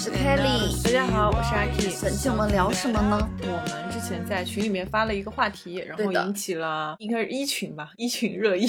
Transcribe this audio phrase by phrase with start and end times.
[0.00, 0.82] 是 Kelly。
[0.82, 1.94] 大家好，我是阿 K。
[2.02, 3.30] 本期我们聊什么呢？
[3.42, 8.66] 我们之前在群里面发了一个话题，然后引起了应该是一群吧，一群热议。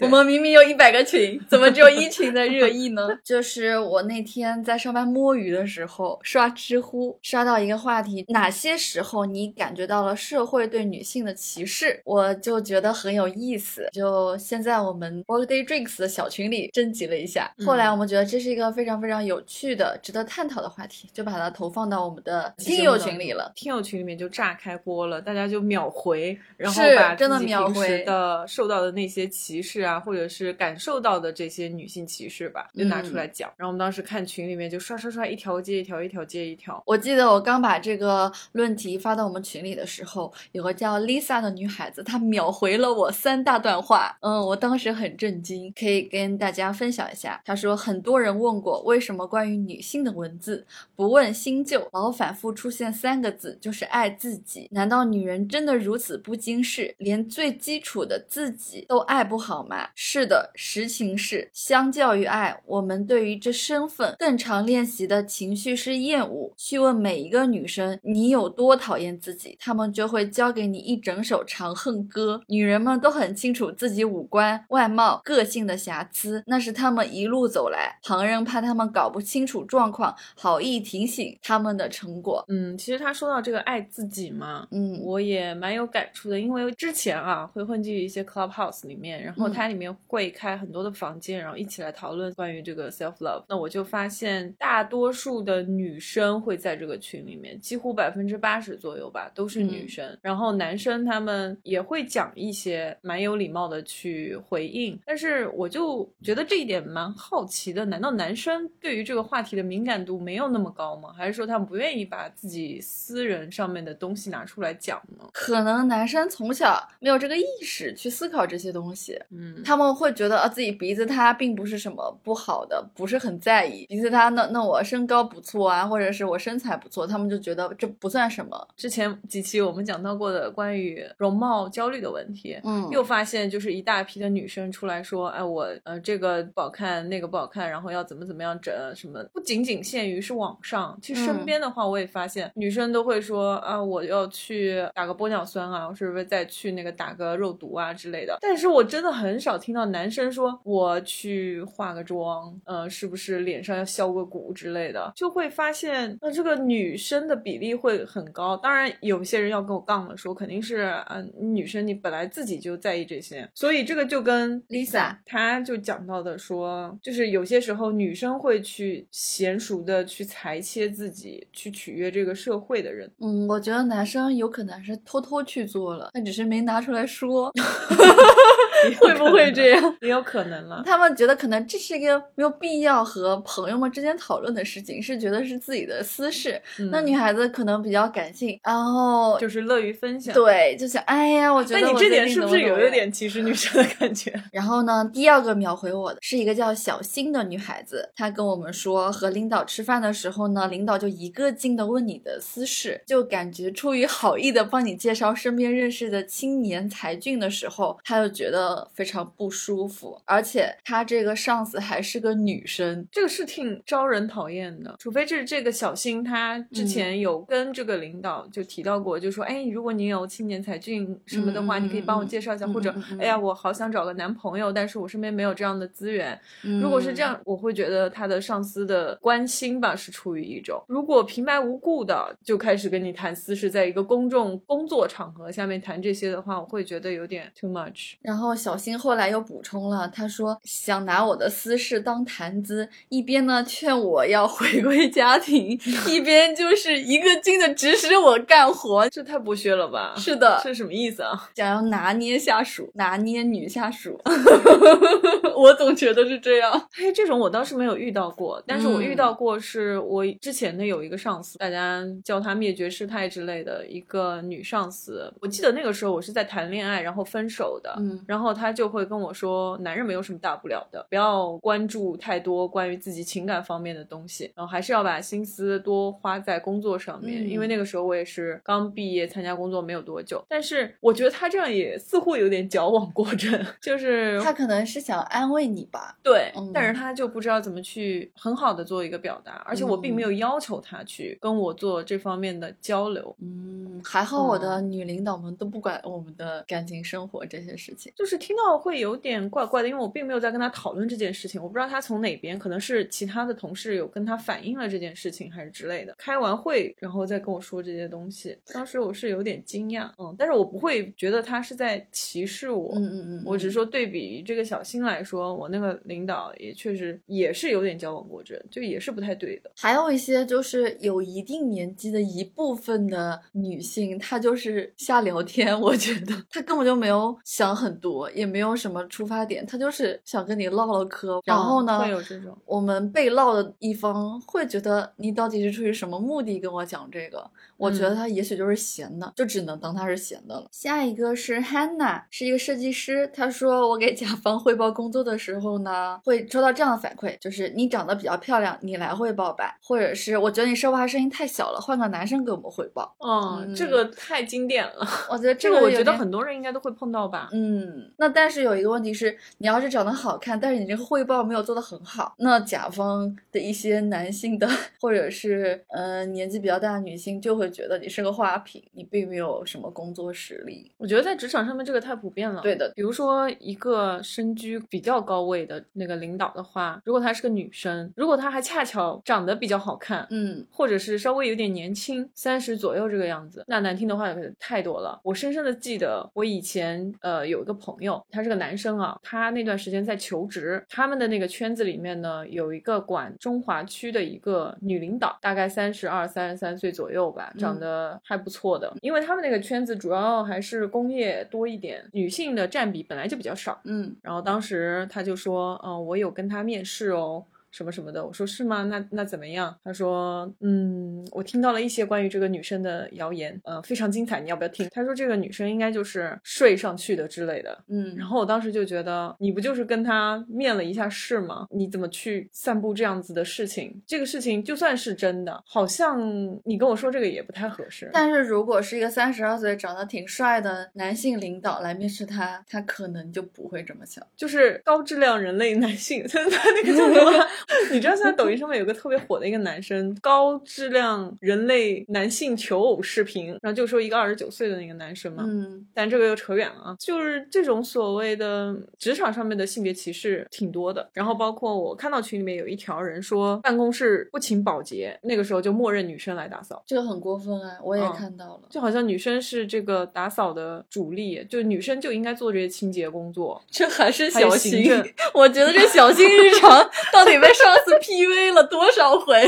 [0.00, 3.02] 我们明明有一百个群，怎么只有一群在热议呢？
[3.24, 12.00] 就是我那天在上班摸鱼的时候，刷知乎，刷到一个话题：哪些时候你感觉到了社会对女性的歧视？
[12.04, 13.88] 我就觉得很有意思。
[13.92, 23.50] 就现在我们 Workday Drinks 的小群里征集了一下，后来我们觉得这是一个非常非常有趣的、值得探讨的话题，就把它投放到我们的听友群里了。
[23.56, 33.50] 听友群里面就炸开锅了，大家就秒回，然后把真的秒回的受到的那些歧视啊，或者是感受到的这些女性歧视吧，就拿嗯出来讲。
[33.56, 36.82] 然后我们当时看群里面就刷刷刷，一条接一条，一条接一条。
[36.84, 44.16] 我记得我刚把这个论题发到我们群里的时候，有个叫 Lisa 的女孩子，她秒回了我三大段话。
[44.20, 47.40] 嗯，我当时很震惊，可以跟大家分享一下。
[47.44, 54.68] 她说，很多人问过为什么关于女性的文字不问新旧，老反复出现三个字，就是爱自己。
[54.72, 59.75] 难道女人真的如此不经事，连最基础的自己都爱不好吗？
[59.94, 66.52] 是的，实情是，相较于爱，我们对于这身份更常练习的情绪是厌恶。
[66.56, 72.40] 去问每一个女生，你有多讨厌自己，她们就会教给你一整首长恨歌。
[72.48, 82.44] 女人们都很清楚自己五官、外貌、个性的瑕疵，那是她们一路走来，旁人怕她们搞不清楚状况，好意提醒她们的成果。
[82.48, 93.42] 嗯，其实他说到这个爱自己嘛，嗯，我也蛮有感触的，因为之前啊会混迹于一些 clubhouse 里面，然后嗯它里面会开很多的房间，然后一起来讨论关于这个 self love。
[93.48, 111.12] 那我就发现大多数的女生会在这个群里面，几乎百分之八十左右吧都是女嗯生，然后男生他们也会讲一些蛮有礼貌的去回应，但是我就觉得这一点蛮好奇的，难道男生对于这个话题的敏感度没有那么高吗？
[111.12, 115.24] 还是说他们不愿意把自己私人上面的东西拿出来讲呢？
[115.32, 124.28] 可能男生从小没有这个意识去思考这些东西，嗯，他们会觉得啊自己鼻子塌并不是什么不好的，不是很在意鼻子塌。
[124.30, 128.68] 那那我身高不错啊，或者是我身材不错，他们就觉得这不算什么。
[128.76, 148.38] 之前几期我们讲到过的关于容貌焦虑的问题，嗯，又发现就是一大批的女生出来说，哎，我呃这个不好看，那个不好看，然后要怎么怎么样整什么，不仅仅限于是网上，其实身嗯边的话，我也发现、女生都会说啊，我要去打个玻尿酸啊，我是不是再去那个打个肉毒啊之类的。
[148.40, 158.56] 但是我真的很少听到男生说我去化个妆，呃，是不是脸上要削个骨之类的，就会发现呃这个女生的比例会很高。
[158.56, 173.10] 当然，有些人要跟我杠了，说肯定是嗯、呃女生你本来自己就在意这些，所以这个就跟 Lisa 她就讲到的说，就是有些时候女生会去娴熟的去裁切自己，去取悦这个社会的人。
[173.20, 177.52] 嗯，我觉得男生有可能是偷偷去做了，但只是没拿出来说，
[179.00, 179.82] 会不会这样？
[180.02, 180.82] 也有可能了。
[180.84, 186.60] 他们觉得可能这是一个没有必要和朋友们之间讨论的事情，是觉得是自己的私事。
[186.90, 194.32] 那嗯女孩子可能比较感性，然后就是乐于分享。，对，就想哎呀，我觉得但你这点是不是有一点歧视女生的感觉？
[194.52, 216.86] 然后呢，第二个秒回我的是一个叫小新的女孩子，她跟我们说，和领导吃饭的时候呢，领导就一个劲的问你的私事，就感觉出于好意的帮你介绍身边认识的青年才俊的时候，她就觉得非常不舒服，而且她这个上司还是个女生，这个是挺招人讨厌的，除非这这个小新他之嗯。
[216.86, 226.38] 前有跟这个领导就提到过，就说，哎，如果你有青年才俊什么的话，你可以帮我嗯介绍一下，嗯或者哎呀，我好想找个男朋友，但是我身边没有这样的资源。
[226.80, 227.26] 如果是这嗯。
[227.26, 238.14] 样，我会觉得他的上司的关心吧是出于一种，如果平白无故的就开始跟你谈私事，在一个公众工作场合下面谈这些的话，我会觉得有点 too much。
[238.22, 250.14] 然后小新后来又补充了，他说想拿我的私事当谈资，一边呢劝我要回归家庭， 一边就是一个劲的指使我干活，这太剥削了吧？
[250.16, 251.48] 是的是什么意思啊？
[251.54, 254.18] 想要拿捏下属，拿捏女下属。
[255.56, 256.88] 我总觉得是这样。
[256.92, 265.32] 嘿，这种我倒是没有遇到过，但是我遇嗯到过，是我之前的有一个上司，大家叫他灭绝师太之类的一个女上司。
[265.40, 277.44] 我记得那个时候我是在谈恋爱，然后分手的，嗯然后后他就会跟我说，男人没有什么大不了的，不要关注太多关于自己情感方面的东西，然后还是要把心思多花在工作上面。
[277.44, 286.16] 嗯因为那个时候我也是刚毕业参加工作没有多久，但是我觉得他这样也似乎有点矫枉过正， 就是他可能是想安慰你吧。
[286.22, 293.34] 对，嗯但是他就不知道怎么去很好的做一个表达，而且我并没有要求他去跟我做这方面的交流。
[293.40, 298.12] 嗯，还好我的女领导们都不管我们的感情生活这些事情。
[298.16, 306.14] 就是听到会有点怪怪的，因为我并没有在跟他讨论这件事情，我不知道他从哪边，可能是其他的同事有跟他反映了这件事情，还是之类的。
[306.18, 319.70] 开完会，然后再跟我说这些东西，当时我是有点惊讶，嗯，但是我不会觉得他是在歧视我，嗯嗯嗯，我只是说对比这个小新来说，我那个领导也确实也是有点矫枉过正，就也是不太对的。
[319.76, 325.78] 还有一些就是有一定年纪的一部分的女性，她就是瞎聊天。
[325.80, 331.40] 我觉得她根本就没有想很多，也没有什么出发点，他就是想跟你唠唠嗑。
[331.44, 337.48] 然后呢，嗯会有这种，我们被唠的一方会觉得你到底是出于什么目的跟我讲这个？
[337.76, 340.66] 我觉得嗯他也许就是闲的，就只能当他是闲的了。
[340.72, 343.30] 下一个是 Hannah，是一个设计师。
[343.34, 353.14] 他说我给甲方汇报工作的时候呢，会收到这样的反馈，就是你长得比较漂亮，你来汇报吧，或者是我觉得你说话声音太小了，换个男生给我们汇报。
[353.18, 357.50] 嗯，嗯这个太经典了，我觉得这个我觉得很多人应该都会碰到吧。
[357.52, 364.68] 嗯，那但是有一个问题是，你要是长得好看，但是你这个汇报没有做得很好，那甲方的一些男性的
[365.00, 370.90] 或者是呃年纪比较大的女性就会觉得你是个花瓶，你并没有什么工作实力。
[370.96, 372.62] 我觉得在职场上面这个太普遍了。
[372.62, 385.20] 对的比如说一个身居比较高位的那个领导的话，如果她是个女生，如果她还恰巧长得比较好看，嗯或者是稍微有点年轻，三十左右这个样子，那难听的话也太多了。
[385.22, 398.92] 我深深的记得，我以前呃有一个朋友，他是个男生啊，他那段时间在求职，他们的那个圈子里面呢，有一个管中华区的一个女领导，大概三十二、三十三岁左右吧，长得还不错的。
[399.00, 403.80] 因为他们那个圈子主要还是工业多一点，女性的占比本来就比较少。
[403.84, 407.44] 嗯然后当时他就说，嗯、我有跟他面试哦。
[407.76, 408.84] 什么什么的，我说是吗？
[408.84, 409.76] 那那怎么样？
[409.84, 414.88] 他说，嗯，我听到了一些关于这个女生的谣言，呃，非常精彩，你要不要听？
[414.90, 417.84] 他说这个女生应该就是睡上去的之类的。
[417.88, 421.66] 嗯，然后我当时就觉得，你不就是跟他面了一下试吗？
[421.70, 424.00] 你怎么去散布这样子的事情？
[424.06, 426.18] 这个事情就算是真的，好像
[426.64, 428.08] 你跟我说这个也不太合适。
[428.14, 434.26] 但是如果是一个三十二岁长得挺帅的男性领导来面试他，他可能就不会这么想。
[434.34, 437.46] 就是高质量人类男性，他 他那个叫什么？
[437.92, 445.44] 你知道现在抖音上面有个特别火的一个男生，高质量人类男性求偶视频，然后就说一个二十九岁的那个男生嘛。
[445.46, 451.08] 嗯但这个又扯远了啊，就是这种所谓的职场上面的性别歧视挺多的。
[451.12, 458.62] 然后包括我看到群里面有一条人说办公室不请保洁，那个时候就默认女生来打扫，这个很过分啊，我也嗯看到了。
[458.68, 463.62] 就好像女生是这个打扫的主力，就女生就应该做这些清洁工作。
[463.70, 464.84] 这还是小心，
[465.32, 466.70] 我觉得这小心日常
[467.12, 469.34] 到底被上次 PUA 了多少回？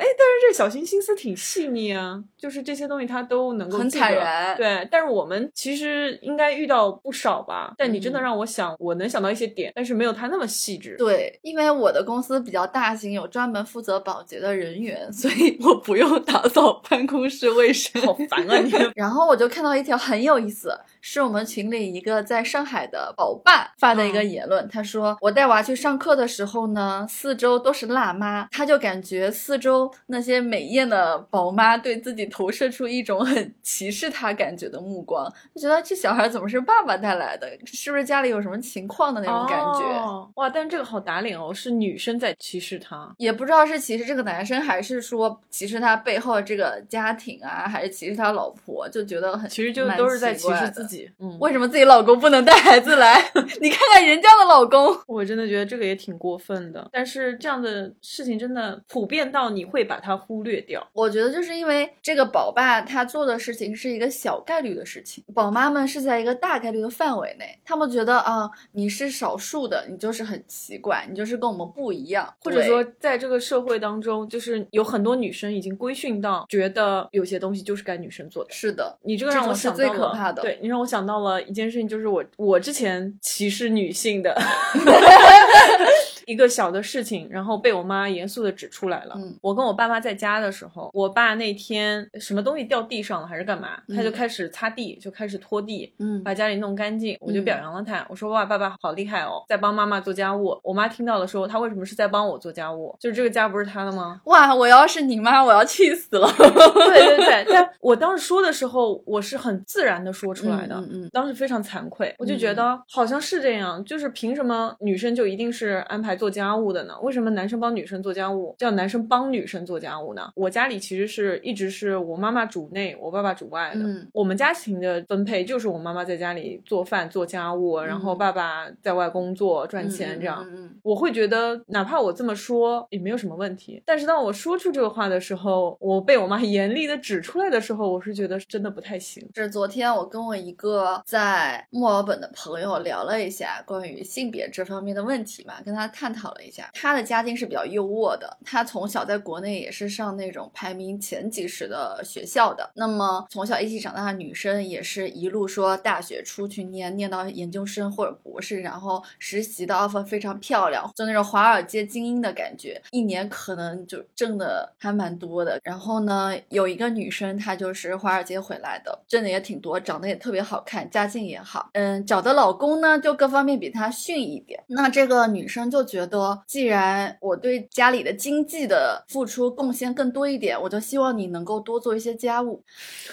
[0.00, 7.74] 哎，但是这小新心思挺细腻啊，就是这些东西他都能够很坦然对，但是我们其实应该遇到不少吧。
[7.76, 10.96] 但你真的嗯让我想，我能想到一些点，但是没有他那么细致。
[10.96, 18.00] 对，因为我的公司比较大型，有专门负责保洁的人员，所以我不用打扫办公室卫生。
[18.02, 18.72] 好烦啊你！
[18.96, 20.72] 然后我就看到一条很有意思，
[21.02, 24.66] 是我们群里一个在上海的宝爸发的一个嗯言论。
[24.68, 37.48] 他说，我带娃去上课的时候呢，四周都是辣妈，他就感觉四周那些美艳的宝妈对自己投射出一种很歧视他感觉的目光，就觉得这小孩怎么是爸爸带来的？
[37.66, 39.80] 是不是家里有什么情况的那种感觉？
[40.00, 43.12] 哦、哇，但是这个好打脸哦，是女生在歧视他。
[43.18, 51.10] 也不知道是歧视这个男生，还是说歧视他背后这个家庭啊，还是歧视他老婆，就觉得很其实就都是在歧视自己。
[51.18, 53.20] 嗯，为什么自己老公不能带孩子来？
[53.60, 56.88] 你看看人家的老公，我真的觉得这个也挺过分的。
[56.92, 60.86] 但是这样的事情真的普遍到你会把它忽略掉。
[60.92, 78.50] 我觉得就是因为这个宝爸他做的事情是一个小概率的事情，宝妈们是在一个大概率的范围内，他们觉得啊，你是少数的，你就是很奇怪，你就是跟我们不一样，或者说，在这个社会当中，就是有很多女生已经规训到，觉得有些东西就是该女生做的。
[78.52, 84.36] 是的，你这个让我是最想到了，可怕的对你让我想到了一件事情，就是我我之前歧视女性的
[86.26, 89.14] 一 个小的事情，然后被我妈严肃的指出来了。
[89.16, 98.04] 嗯我跟我爸妈在家的时候，我爸那天什么东西掉地上了还是干嘛，他就嗯开始擦地，就开始拖地，嗯把家里弄干净，我就嗯表扬了他。
[98.08, 100.58] 我说哇，爸爸好厉害哦，在帮妈妈做家务。
[100.62, 102.94] 我妈听到了说，他为什么是在帮我做家务？
[102.98, 104.20] 就是这个家不是他的吗？
[104.24, 106.28] 哇，我要是你妈，我要气死了。
[106.36, 116.94] 对对对，但我当时说的时候，我是很自然的说出来的，嗯嗯嗯当时非常惭愧，我就觉得好像是这样，就是凭什么女生就一定是安排做家务的呢？
[117.02, 120.30] 为什么男生帮女生做家务，叫男生帮女生做家务呢？
[120.36, 123.80] 我家里其实是一直是我妈妈主内，我爸爸主外的。
[123.80, 130.46] 嗯我们家庭的分配就是我妈妈在家里做饭做家务，然后爸爸在外工作赚钱这样。
[130.82, 133.82] 我会觉得，哪怕我这么说也没有什么问题。
[133.86, 139.26] 但是当我说出这个话的时候，我被我妈严厉的指出来的时候，我是觉得真的不太行。
[139.34, 146.70] 是昨天我跟我一个在墨尔本的朋友聊了一下关于性别这方面的问题嘛，跟他探讨考了一下。
[146.74, 152.70] 他的家境是比较优渥的，他从小在国内也是上那种排名前几十的学校的。
[152.74, 165.58] 那么从小一起长大的女生也是一路说大学出去念，念到研究生或者博士，然后实习的 offer 非常漂亮，就那种华尔街精英的感觉，一年可能就挣的还蛮多的。
[165.62, 171.70] 然后呢，有一个女生她就是华尔街回来的，挣的也挺多，长得也特别好看，家境也好。
[171.72, 174.62] 嗯，找的老公呢就各方面比她逊一点。
[174.68, 176.09] 那这个女生就觉得，
[176.46, 182.62] 既然我对家里的经济的付出贡献更多一点，我就希望你能够多做一些家务。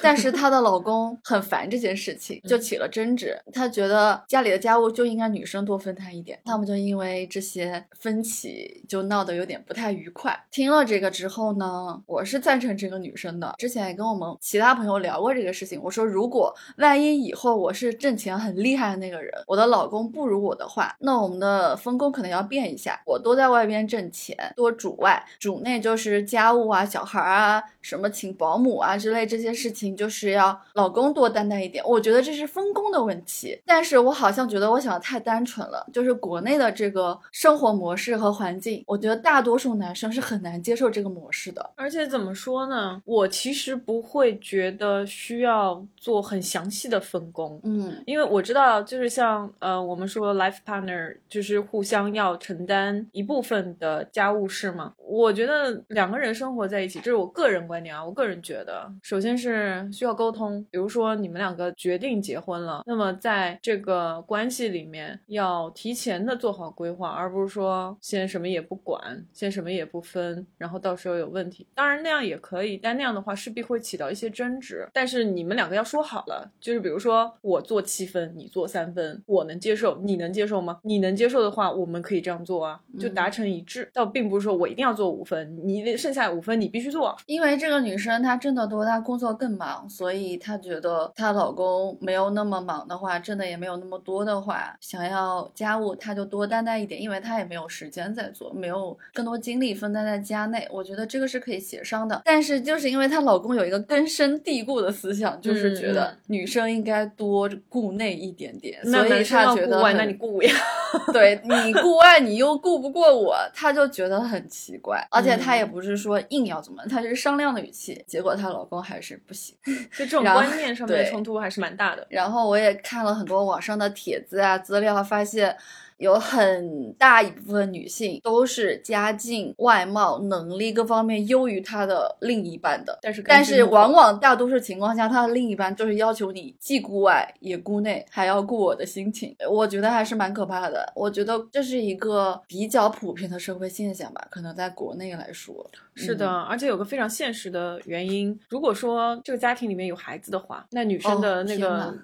[0.02, 3.38] 但是她的老公很烦这件事情，就起了争执。
[3.54, 10.38] 他觉得家里的家务就应该女生多分摊一点，他们就因为这些分歧就闹得有点不太愉快。
[10.52, 13.56] 听了这个之后呢，我是赞成这个女生的。
[13.58, 31.84] 之前也跟我们其他朋友聊过这个事情，我说如果万一以后我是挣钱很厉害的那个人，我的老公不如我的话，那我们的分工可能要变一下，我多在外边挣钱，多主外，主内就是家务啊、小孩啊、什么请保姆啊之类这些事情，就是要老公多担待一点。
[31.86, 41.72] 我觉得这是分工的问题，但是我好像觉得我想的太单纯了，就是国内的这个生活模式和环境，我觉得大多数男生是很难接受这个模式的。
[41.76, 43.02] 而且怎么说呢？
[43.06, 52.77] 我其实不会觉得需要做很详细的分工，嗯因为我知道，就是像呃，我们说 life partner 就是互相要承担
[53.12, 54.94] 一部分的家务事吗。
[54.98, 60.66] 我觉得两个人生活在一起，这是我个人观点啊，我个人觉得，首先是需要沟通。
[60.70, 71.66] 比如说你们两个决定结婚了，那么在这个关系里面要提前的做好规划，而不是说先什么也不管，先什么也不分，然后到时候有问题。
[71.74, 74.88] 当然那样也可以，但那样的话势必会起到一些争执。
[74.94, 80.80] 但是你们两个要说好了，就是比如说我做七分，你做三分，我能接受，你能接受吗？
[80.84, 83.90] 你能接受的话，我们可以这样做啊，就达成一致。
[83.94, 87.16] 倒并不是说我一定要做五分，你剩下五分你必须做。
[87.26, 100.68] 因为这个女生她挣得多，她工作更忙，所以她觉得她老公没有那么忙的话，挣的也没有那么多的话，想要家务她就多担待一点，因为她也没有时间在做，没有更多精力分担在家内。
[100.72, 110.52] 我觉得这个是可以协商的，但是就是因为她老公有一个根深蒂固的思想，就是觉嗯得嗯女生应该多顾内一点点，那所以她觉得那你顾呀。
[111.12, 115.04] 对你顾外，你又顾不过我，他就觉得很奇怪。
[115.10, 118.00] 而且他也嗯不是说硬要怎么，他就是商量的语气。
[118.06, 119.56] 结果她老公还是不行。
[119.66, 122.06] 就这种观念上 面的冲突还是蛮大的。
[122.12, 125.58] 然后我也看了很多网上的帖子啊资料，发现
[125.98, 132.98] 有很大一部分女性都是家境、外貌、能力各方面优于她的另一半的。
[133.02, 139.36] 但是但是往往大多数情况下，她的另一半就是要求你既顾外也顾内，还要顾我的心情。
[139.50, 140.92] 我觉得还是蛮可怕的。
[140.96, 145.56] 我觉得这是一个比较普遍的社会现象吧，可能在国内来说。
[145.96, 151.96] 是的，嗯而且有个非常现实的原因，如果说这个家庭里面有孩子的话，那女生哦的那个。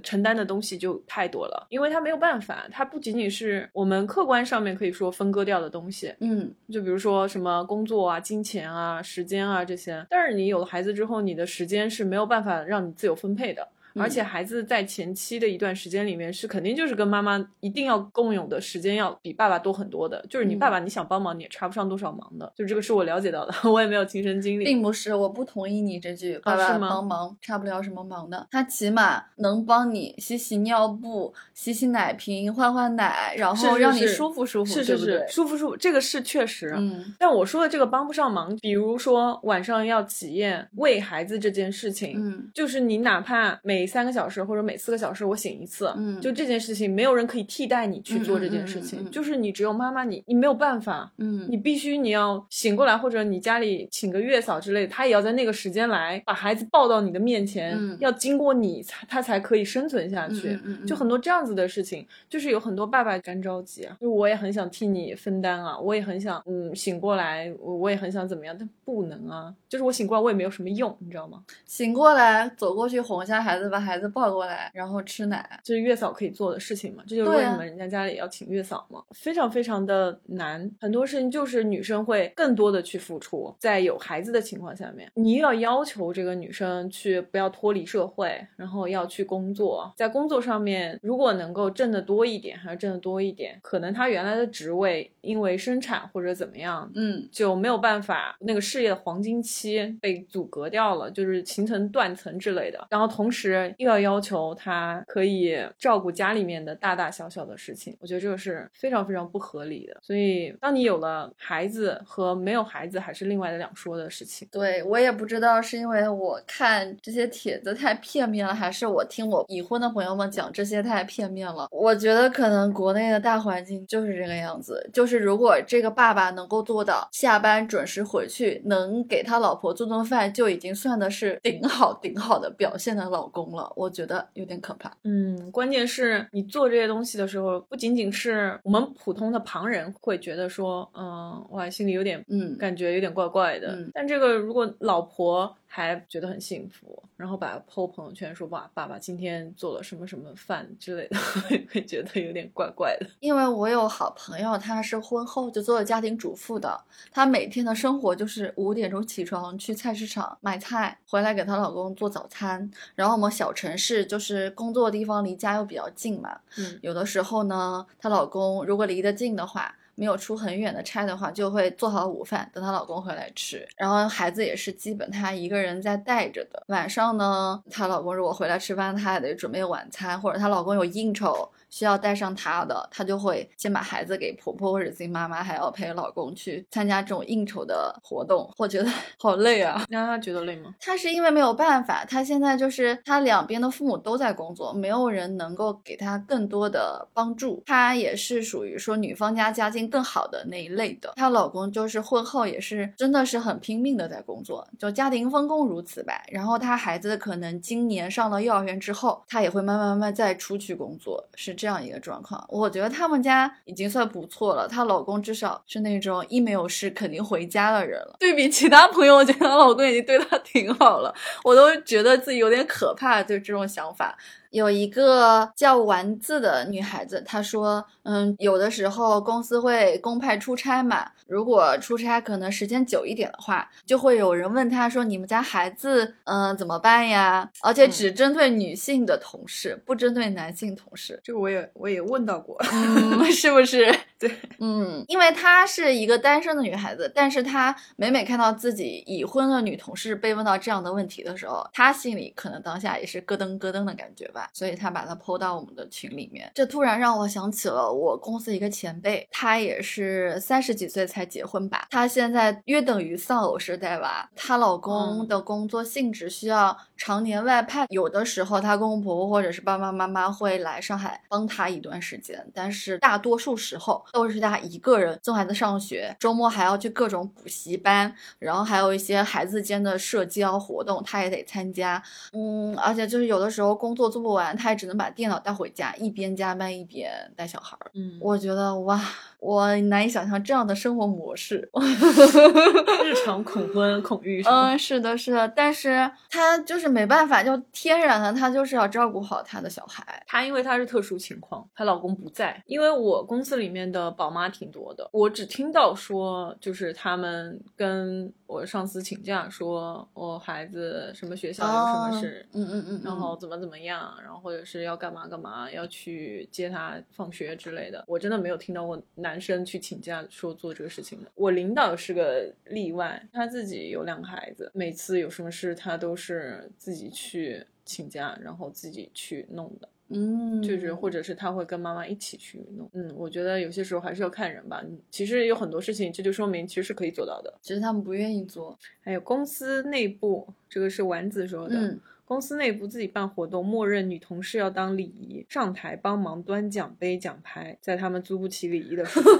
[0.00, 10.06] 承担的东西就太多了，因为它没有办法，它不仅仅是我们客观上面可以说分割掉的东西，嗯，就比如说什么工作啊、金钱啊、时间啊这些。
[10.08, 13.66] 但是你有了孩子之后，你的时间是没有办法让你自由分配的。
[13.96, 20.24] 而且孩子在前期的一段时间里面，是肯定就是跟妈妈一定要共有的时间要比爸爸多很多的。
[20.28, 22.52] 就是你嗯爸爸你想帮忙，你也插不上多少忙的。
[22.56, 24.64] 就这个是我了解到的， 我也没有亲身经历。
[24.64, 35.26] 并不是，我不同意你这句“爸爸帮忙插不了什么忙的”，他起码能帮你洗洗尿布、洗洗奶瓶、换换奶，然后让你舒服舒服，是是是？
[35.28, 36.72] 舒服舒服，这个是确实。
[36.76, 46.20] 嗯但我说的这个帮不上忙，比如说晚上要起夜喂孩子这件事情，嗯就是你哪怕每每三个小时或者每四个小时我醒一次，嗯。
[46.20, 49.08] 就这件事情没有人可以替代你去做这件事情，嗯嗯嗯。
[49.08, 51.44] 嗯就是你只有妈妈你，你没有办法，嗯。
[51.50, 60.50] 你必须你要醒过来，或者你家里请个月嫂之类的，他也要在那个时间来把孩子抱到你的面前，嗯要经过你才他才可以生存下去。
[60.50, 60.86] 嗯嗯嗯。
[60.86, 71.42] 就很多这样子的事情，就是有很多爸爸干着急啊，就我也很想替你分担啊，我也很想嗯醒过来，我我也很想怎么样，但不能啊，就是我醒过来我也没有什么用，你知道吗？
[71.66, 75.60] 醒过来，走过去哄一下孩子，把孩子抱过来，然后吃奶。
[75.64, 77.02] 这是月嫂可以做的事情嘛？
[77.06, 80.70] 这就是为什么人家家里要请月嫂嘛，非常非常的难。
[80.80, 102.86] 很多事情就是女生会更多的去付出，在有孩子的情况下面，你又要要求这个女生去不要脱离社会，然后要去工作，在工作上面如果能够挣得多一点，还是挣得多一点，可能她原来的职位因为生产或者怎么样，嗯就没有办法，那个事业的黄金期被阻隔掉了，就是形成断层之类的。
[102.90, 109.98] 然后同时又要要求他可以照顾家里面的大大小小的事情，我觉得这个是非常非常不合理的。
[110.02, 114.48] 所以，当你有了孩子和没有孩子还是另外的两说的事情。
[114.50, 121.68] 对我也不知道是因为我看这些帖子太片面了，还是我听我已婚的朋友们讲这些太片面了。
[121.70, 133.72] 我觉得可能国内的大环境就是这个样子，就是如果这个爸爸能够做到下班准时回去，能给他老婆做顿饭，就已经算的是顶好顶好的表现的老公了。
[133.76, 134.92] 我觉得有点可怕。
[135.04, 143.76] 嗯，关键是你做这些东西的时候，不仅仅是我们普通的旁人会觉得说，嗯，哇，心里有点嗯感觉有点怪怪的。
[143.76, 151.18] 嗯但这个如果老婆还觉得很幸福，然后把 PO 朋友圈说哇，爸爸今天做了什么什么饭之类的，
[151.72, 153.06] 会觉得有点怪怪的。
[153.20, 156.78] 因为我有好朋友，她是婚后就做了家庭主妇的，
[157.10, 162.70] 她每天的生活就是五点钟起床去菜市场买菜，回来给她老公做早餐。
[162.94, 169.74] 然后我们小城市就是工作的地方离家又比较近嘛，嗯有的时候呢，她老公如果离得近的话。
[169.94, 173.66] 没有出很远的差的话，就会做好午饭等她老公回来吃。
[173.76, 176.62] 然后孩子也是基本她一个人在带着的。
[176.68, 188.50] 晚上呢，她老公如果回来吃饭，她还得准备晚餐，或者她老公有应酬需要带上她的，她就会先把孩子给婆婆或者自己妈妈，还要陪老公去参加这种应酬的活动。
[188.56, 189.84] 我觉得 好累啊。
[189.88, 190.74] 那她觉得累吗？
[190.80, 197.62] 她是因为没有办法，她现在就是她两边的父母都在工作，没有人能够给她更多的帮助。
[197.66, 201.12] 她也是属于说女方家家境更好的那一类的。
[201.16, 206.22] 她老公就是婚后也是真的是很拼命的在工作，就家庭分工如此吧。
[206.28, 212.44] 然后她孩子可能今年上了幼儿园之后，她也会慢慢慢慢再出去工作，是这样一个状况。
[212.48, 218.16] 我觉得他们家已经算不错了，她老公至少是那种一没有事肯定回家的人了。
[218.18, 221.14] 对比其他朋友，我觉得她老公已经对她挺好了。
[221.44, 224.16] 我都觉得自己有点可怕，就这种想法。
[224.52, 237.50] 有一个叫丸子的女孩子，她说，嗯，有的时候公司会公派出差嘛，如果出差可能时间久一点的话，就会有人问她说，你们家孩子，嗯，怎么办呀？
[237.62, 241.18] 而且只针对女性的同事，不针对男性同事。
[241.24, 242.56] 这个我也我也问到过。
[242.70, 243.92] 嗯， 是不是？
[244.28, 256.48] 对，嗯，因为她是一个单身的女孩子，但是她每每看到自己已婚的女同事被问到这样的问题的时候，她心里可能当下也是咯噔咯噔的感觉吧，所以她把它抛到我们的群里面。
[256.54, 265.28] 这突然让我想起了我公司一个前辈，她也是三十几岁才结婚吧，她现在约等于丧偶式带娃，她老公嗯。
[265.32, 282.00] 的工作性质需要常年外派，有的时候她公公婆婆或者是爸爸妈妈会来上海帮她一段时间，但是大多数时候都是他一个人送孩子上学，周末还要去各种补习班，然后还有一些孩子间的社交活动，他也得参加。
[282.32, 287.90] 嗯，而且就是有的时候工作做不完，他也只能把电脑带回家，一边加班一边带小孩儿。
[287.94, 289.00] 嗯，我觉得哇，
[289.42, 291.68] 我难以想象这样的生活模式。
[293.04, 294.40] 日常恐婚恐育？
[294.44, 300.22] 嗯，是的，是的，但是她就是没办法，就天然的她就是要照顾好她的小孩。
[300.28, 302.62] 她因为她是特殊情况，她老公不在。
[302.66, 318.04] 因为我公司里面的宝妈挺多的，我只听到说，就是他们跟我上司请假，说我孩子什么学校有什么事，嗯嗯嗯，然后怎么怎么样，然后或者是要干嘛干嘛，要去接他放学之类的。
[318.06, 321.30] 我真的没有听到过男生去请假说做这个事情的。
[321.34, 329.88] 我领导是个例外，他自己有两个孩子，每次有什么事他都是自己去请假，然后自己去弄的。
[330.14, 332.90] 嗯，就是或者是他会跟妈妈一起去弄。
[332.92, 334.84] 嗯，我觉得有些时候还是要看人吧。
[335.10, 337.54] 其实有很多事情，这就说明其实是可以做到的。
[337.62, 338.78] 只是他们不愿意做。
[339.00, 341.76] 还有公司内部，这个是丸子说的。
[341.76, 342.00] 嗯
[342.32, 349.30] 公公司内部自己办活动，默认女同事要当礼仪，上台帮忙端奖杯、奖牌，在他们租不起礼仪的时候。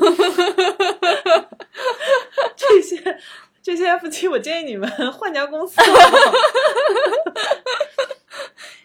[2.54, 3.18] 这些
[3.62, 5.80] 这些夫妻，我建议你们 换家公司。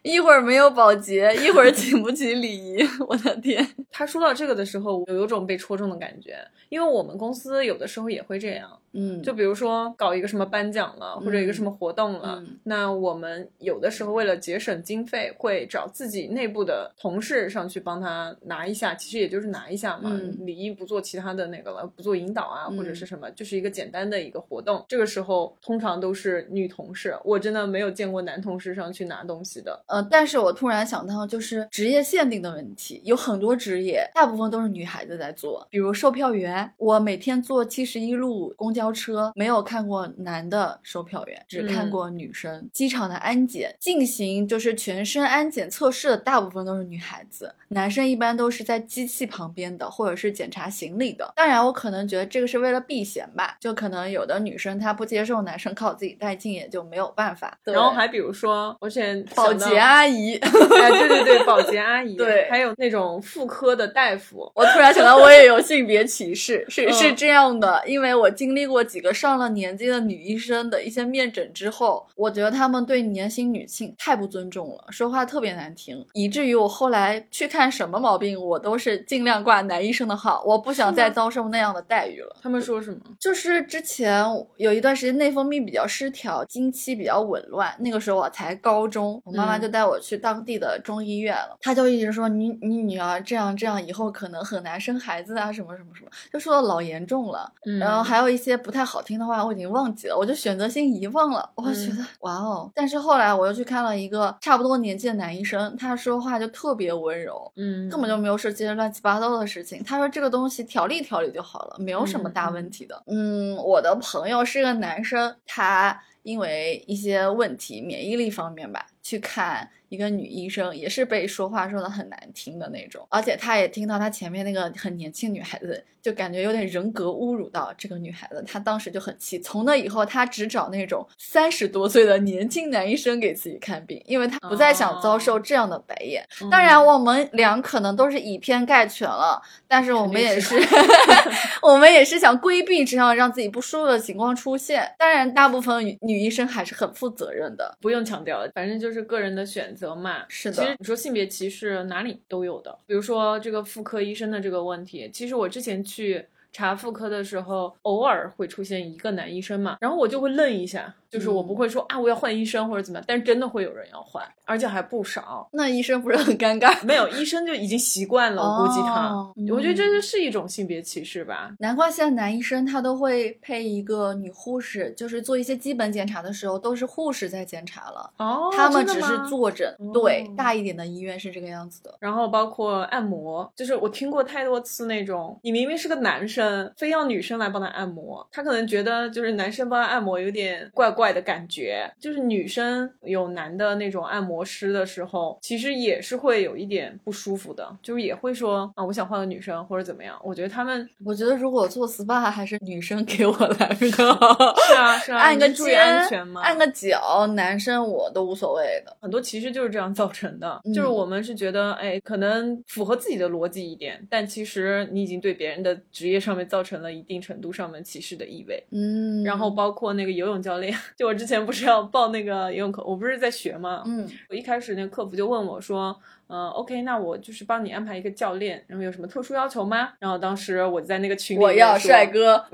[0.03, 2.77] 一会儿没有保洁，一会儿请不起礼仪，
[3.09, 3.75] 我的天！
[3.91, 6.37] 他说到这个的时候，我有种被戳中的感觉，
[6.69, 8.79] 因为我们公司有的时候也会这样。
[8.99, 24.83] 嗯，就比如说搞一个什么颁奖了，或者一个什么活动了，嗯那我们有的时候为了节省经费，会找自己内部的同事上去帮他拿一下，其实也就是拿一下嘛，嗯礼仪不做其他的那个了，不做引导啊，嗯或者是什么，就是一个简单的一个活动。
[24.89, 29.83] 这个时候通常都是女同事，我真的没有见过男同事上去拿东西的。
[29.87, 36.57] 呃，但是我突然想到，就是职业限定的问题，有很多职业，大部分都是女孩子在做，比如售票员。
[36.77, 42.69] 我每天坐七十一路公交车，没有看过男的售票员，只看嗯过女生。
[42.73, 51.33] 机场的安检进行就是全身安检测试的，大部分都是女孩子，男生一般都是在机器旁边的，或者是检查行李的。
[51.35, 57.57] 当然，我可能觉得这个是为了避嫌吧，就可能有的女生她不接受男生靠自己带进，也就没有办法。
[57.63, 60.35] 然后还比如说，我选保洁阿姨。
[60.35, 60.49] 哎，
[60.91, 82.35] 对对对，保洁阿 姨，对还有那种妇科的大夫，我突然想到，我也有性别歧视，是 嗯是这样的，因为我经历过几个上了年纪的女医生的一些面诊之后，我觉得他们对年轻女性太不尊重了，说话特别难听，以至于我后来去看什么毛病，我都是尽量挂男医生的号，我不想再遭受那样的待遇了。
[82.41, 82.99] 他们说什么？
[83.19, 84.25] 就是之前
[84.57, 97.51] 有一段时间内分泌比较失调，经期比较紊乱，那个时候我才高中，我妈妈嗯就带我去当地的中医院了，她就一直说你你女儿这样这样，以后可能很难生孩子啊，什么什么什么，就说的老严重了。
[97.65, 101.49] 嗯然后还有一些不太好听的话，我已经忘记了，我就选择性遗忘了。
[101.55, 109.83] 我觉得、哇哦，但是后来我又去看了一个差不多年纪的男医生，他说话就特别温柔，嗯，根本就没有涉及乱七八糟的事情。
[109.83, 113.03] 他说这个东西调理调理就好了，没有什么大问题的。
[113.07, 129.39] 嗯我的朋友是个男生，他因为一些问题，免疫力方面吧，去看一个女医生，也是被说话说的很难听的那种，而且她也听到她前面那个很年轻女孩子，就感觉有点人格侮辱到这个女孩子，她当时就很气。
[129.39, 136.25] 从那以后，她只找那种三十多岁的年轻男医生给自己看病，因为她不再想遭受这样的白眼。
[136.41, 140.77] 嗯当然，我们俩可能都是以偏概全了，但是我们也是，肯
[141.61, 144.89] 我们也是想规避这样让自己不舒服的情况出现。
[144.97, 147.77] 当然，大部分女女医生还是很负责任的。
[147.81, 150.25] 不用强调，反正就是个人的选择嘛。
[150.29, 156.25] 是的其实你说性别歧视哪里都有的，比如说这个妇科医生的这个问题，其实我之前去。
[156.53, 165.47] 查妇科的时候，偶尔会出现一个男医生嘛，然后我就会愣一下，就是我不会说、啊我要换医生或者怎么样，但是真的会有人要换，而且还不少。
[165.51, 166.83] 那医生不是很尴尬？
[166.85, 171.51] 没有医生就已经习惯了，我估计他，哦我觉得这嗯是一种性别歧视吧。
[171.59, 179.73] 难怪现在男医生他都会配一个女护士，就是做一些基本检查的时候都是护士在检查了，哦他们只是坐诊。
[179.93, 181.95] 对哦，大一点的医院是这个样子的。
[181.99, 191.89] 然后包括按摩，就是我听过太多次那种，你明明是个男生，非要女生来帮他按摩，他可能觉得就是男生帮他按摩有点怪怪的感觉。
[191.99, 200.19] 就是女生有男的那种按摩师的时候，其实也是会有一点不舒服的，就是也会说啊，我想换个女生或者怎么样。
[200.23, 204.55] 我觉得他们我觉得如果做 SPA 还是女生给我来比较好。
[204.67, 208.95] 是啊是啊，按个你注意安全嘛，按个脚，男生我都无所谓的。
[208.99, 218.63] 很多其实就是这样造成的，嗯就是我们是觉得，哎，可能符合自己的逻辑一点，但其实你已经对别人的职业上面造成了一定程度上面歧视的意味。
[218.71, 223.83] 嗯，然后包括那个游泳教练，就我之前不是要报那个游泳课，我不是在学吗？
[223.85, 225.97] 嗯我一开始那个客服就问我说，
[226.27, 229.89] 嗯、o k 那我就是帮你安排一个教练，然后有什么特殊要求吗？
[229.99, 232.45] 然后当时我就在那个群里我要帅哥。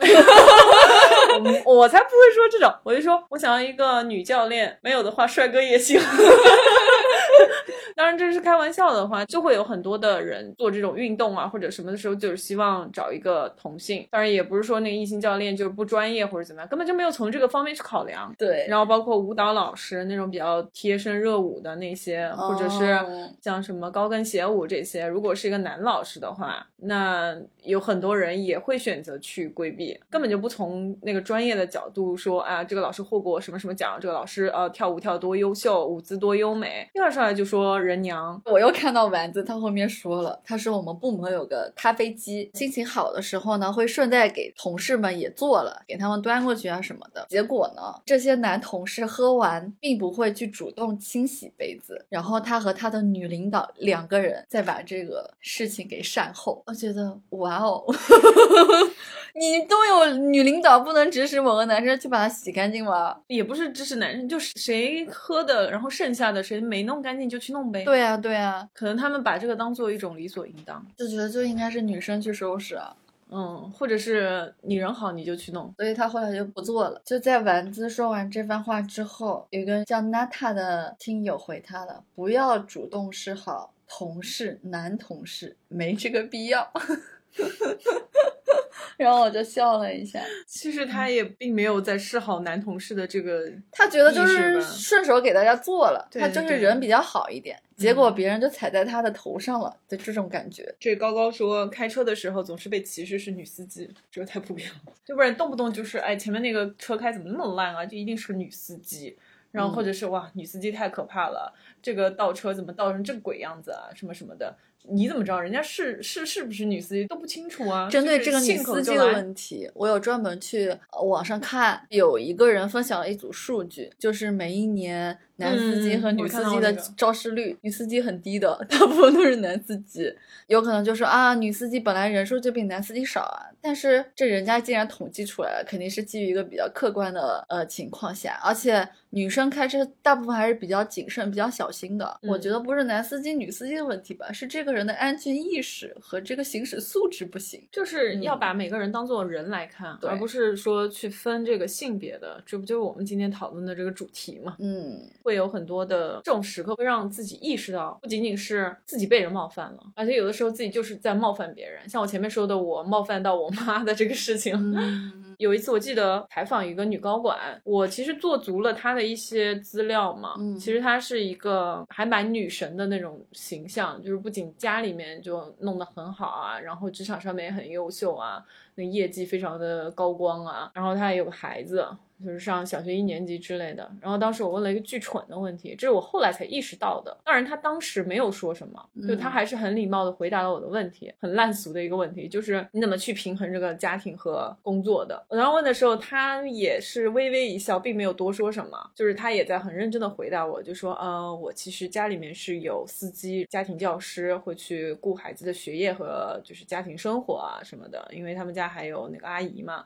[1.65, 5.99] 我我才不会说这种，我就说我想要一个女教练，没有的话帅哥也行。
[7.95, 14.07] 当然这是开玩笑的话，就会有很多的人做这种运动啊或者什么的时候，就是希望找一个同性。
[14.11, 18.33] 当然也不是说那个异性教练就是不专业或者怎么样，根本就没有从这个方面去考量。
[18.37, 38.41] 对，然后包括舞蹈老师那种比较贴身热舞的那些，或者是哦像什么高跟鞋舞这些，如果是一个男老师的话，那有很多人也会选择去规避，根本就不从那个专业的角度说啊，这个老师获过什么什么奖，这个老师呃跳舞跳得多优秀，舞姿多优美，第二上来就说人娘。
[38.45, 47.25] 我又看到丸子，他后面说了，他说我们部门有个咖啡机，心情好的时候呢，会顺带给同事们也做了，给他们端过去啊什么的。
[47.29, 56.63] 结果呢，这些男同事喝完，并不会去主动清洗杯子，然后他和他的女领导两个人再把这个事情给善后。
[56.65, 57.83] 我觉得，哇哦，
[59.35, 63.17] 你都有女领导，不能指使某个男生去把它洗干净吗？
[63.27, 67.83] 也不是指使男生，就是谁喝的，然后剩下的谁没弄干净就去弄呗。
[67.83, 72.95] 对啊，对啊，可能他们把这个当做一种理所应当，就觉得就应该是女生去收拾啊。
[73.35, 75.73] 嗯，或者是你人好你就去弄。
[75.75, 77.01] 所以他后来就不做了。
[77.03, 86.71] 就在丸子说完这番话之后，有一个叫 Nata 的听友回他了：不要主动示好，同事男同事没这个必要。
[88.97, 90.21] 然后我就笑了一下。
[90.45, 100.73] 其实他也并没有在示好男同事的这个，他觉得就是顺手给大家做了，对他就是人比较好一点，结果嗯别人就踩在他的头上了，就这种感觉。
[100.79, 104.75] 这高高说开车的时候总是被歧视是女司机，这个太普遍了。
[105.07, 109.17] 要不然动不动就是哎前面那个车开怎么那么烂啊，就一定是个女司机。
[109.51, 114.57] 然后或者是、哇女司机太可怕了，这个倒车怎么倒成这个鬼样子啊，什么什么的。
[114.89, 117.89] 你怎么知道人家是是是不是女司机都不清楚啊？
[117.89, 130.13] 针对这个女司机的问题，我有专门去呃网上看，有一个人分享了一组数据，就是每一年男司机和女司机的肇事率，女司机很低的，大部分都是男司机。
[130.47, 142.19] 有可能就说啊，女司机本来人数就比男司机少啊，但是这人家既然统计出来了，肯定是基于一个比较客观的呃情况下，而且女生开车大部分还是比较谨慎、比较小心的。
[142.23, 147.65] 我觉嗯得不是男司机、女司机的问题吧，是这个人的安全意识和这个行驶素质不行。
[147.71, 152.41] 就是要嗯把每个人当做人来看，对而不是说去分这个性别的。
[152.45, 154.57] 这不就是我们今天讨论的这个主题吗？
[154.59, 161.87] 嗯，会有很多的这种时刻，会让自己意识到，不仅仅是自己被人冒犯了，而且有的时候自己就是在冒犯别人。
[161.87, 164.53] 像我前面说的，我冒犯到我妈的这个事情。
[164.75, 170.35] 嗯有一次我记得采访一个女高管，我其实做足了她的一些资料嘛。
[170.37, 178.43] 嗯其实她是一个还蛮女神的那种形象，就是不仅家里面就弄得很好啊，然后职场上面也很优秀啊，
[178.75, 181.87] 那业绩非常的高光啊，然后他也有个孩子。
[182.23, 187.17] 就是上小学一年级之类的，然后当时我问了一个巨蠢的问题，这是我后来才意识到的。
[187.25, 195.21] 当然，他当时没有说什么，就他嗯还是很礼貌的回答了我的问题，很烂俗的一个问题，就是你怎么去平衡这个家庭和工作的？
[195.27, 209.85] 我当时问的时候，他也是微微一笑，并没有多说什么，就是他也在很认真的回答我，就说，呃，我其实家里面是有司机、家庭教师，会去顾孩子的学业和就是家庭生活啊什么的，因为他们家还有那个阿姨嘛。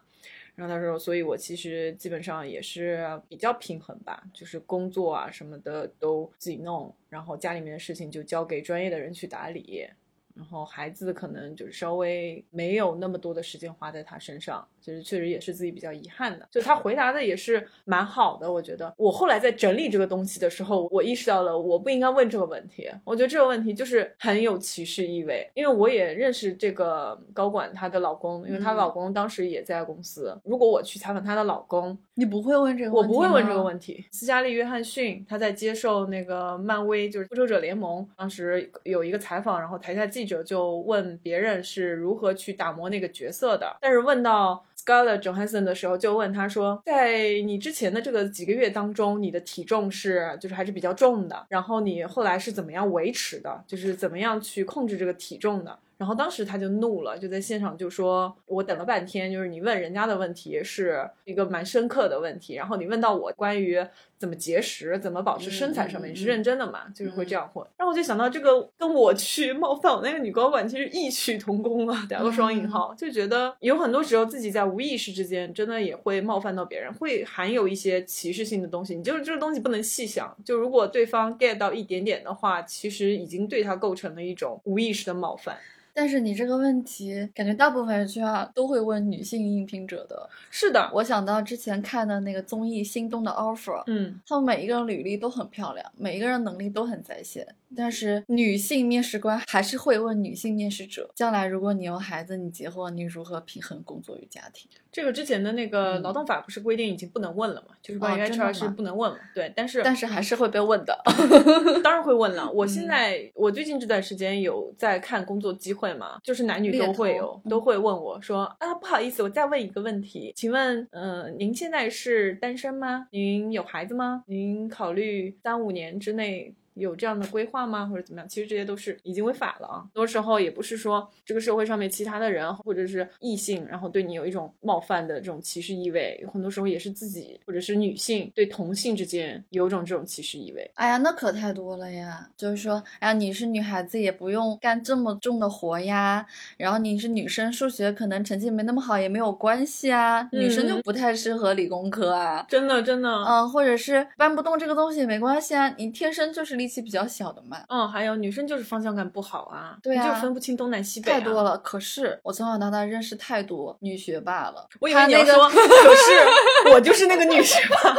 [0.55, 9.87] 然后他说，所以我其实基本上也是比较平衡吧，就是工作啊什么的都自己弄，然后家里面的事情就交给专业的人去打理，
[10.33, 16.47] 然后孩子可能就是稍微没有那么多的时间花在他身上，就是确实也是自己比较遗憾的。
[16.49, 18.93] 就他回答的也是蛮好的，我觉得。
[18.95, 22.89] 我后来在整理这个东西的时候，我意识到了我不应该问这个问题。
[23.03, 30.33] 我觉得这个问题就是很有歧视意味，因为我也认识这个高管她的老公，因为她嗯老公当时也在公司。
[30.45, 34.05] 如果我去采访她的老公，你不会问这个我问题不会问这个问题。
[34.11, 55.77] 斯嘉丽·约翰逊她在接受那个漫威就是复仇者联盟，当时有一个采访，然后台下记者就问别人是如何去打磨那个角色的，但是问到 Scarlett Johansson 的时候，就问他说，在你之前的这个几个月当中，你的体重是就是还是比较重的，然后你后来是怎么样维持的，就是怎么样去控制这个体重的。
[55.97, 63.83] 然后当时他就怒了，就在现场就说：“我等了半天，就是你问人家的问题是一个蛮深刻的问题，然后你问到我关于
[64.17, 66.89] 怎么节食、怎么保持身材上面，你是认真的嘛？
[66.95, 67.65] 就是会这样混。
[67.77, 78.95] 然后我就想到这个跟我去冒犯我那个女高管其实异曲同工啊，打个双引号，就觉得有很多时候自己在无意识之间真的也会冒犯到别人，会含有一些歧视性的东西。
[78.95, 85.57] 你就是这个东西不能细想，就如果对方 get 到一点点的话，其实已经对他构成了一种无意识的冒犯。
[85.93, 90.29] 但是你这个问题，感觉大部分 HR 都会问女性应聘者的。
[90.51, 94.06] 是的，我想到之前看的那个综艺《心动的 offer》，嗯。
[94.27, 104.69] 他们每一个人履历都很漂亮，每一个人能力都很在线，但是女性面试官还是会问女性面试者，将来如果你有孩子，你结婚，你如何平衡工作与家庭？
[104.91, 107.75] 这个之前的那个嗯劳动法不是规定已经不能问了嘛？
[107.83, 109.17] 就是关于 HR 是不能问了。
[109.35, 110.97] 对，但是但是还是会被问的。
[111.83, 112.49] 当然会问了。
[112.51, 123.07] 我现嗯在我最近这段时间有在看工作机会嘛，就是男女都会有，嗯都会问我说啊，不好意思，我再问一个问题，请问，呃，您现在是单身吗？
[123.11, 123.96] 您有孩子吗？
[123.97, 126.55] 吗您考虑三五年之内？
[126.77, 127.85] 有这样的规划吗？
[127.85, 128.27] 或者怎么样？
[128.27, 129.81] 其实这些都是已经违法了啊。
[129.81, 140.69] 很多时候也不是说这个社会上面其他的人或者是异性，然后对你有一种冒犯的这种歧视意味，很多时候也是自己或者是女性对同性之间有种这种歧视意味。
[140.75, 142.29] 哎呀，那可太多了呀！
[142.37, 146.25] 就是说，哎呀，你是女孩子也不用干这么重的活呀，
[146.57, 152.45] 然后你是女生，数学可能成绩没那么好也没有关系啊，女生就嗯不太适合理工科啊。
[152.49, 157.57] 真的，真的，嗯，或者是搬不动这个东西也没关系啊，你天生就是力气比较小的嘛。
[157.69, 161.41] 嗯，还有女生就是方向感不好啊，对啊就分不清东南西北、啊，太多。
[161.43, 164.67] 了，可是我从小到大认识太多女学霸了。
[164.81, 167.95] 我以为你要说， 可是我就是那个女生吧。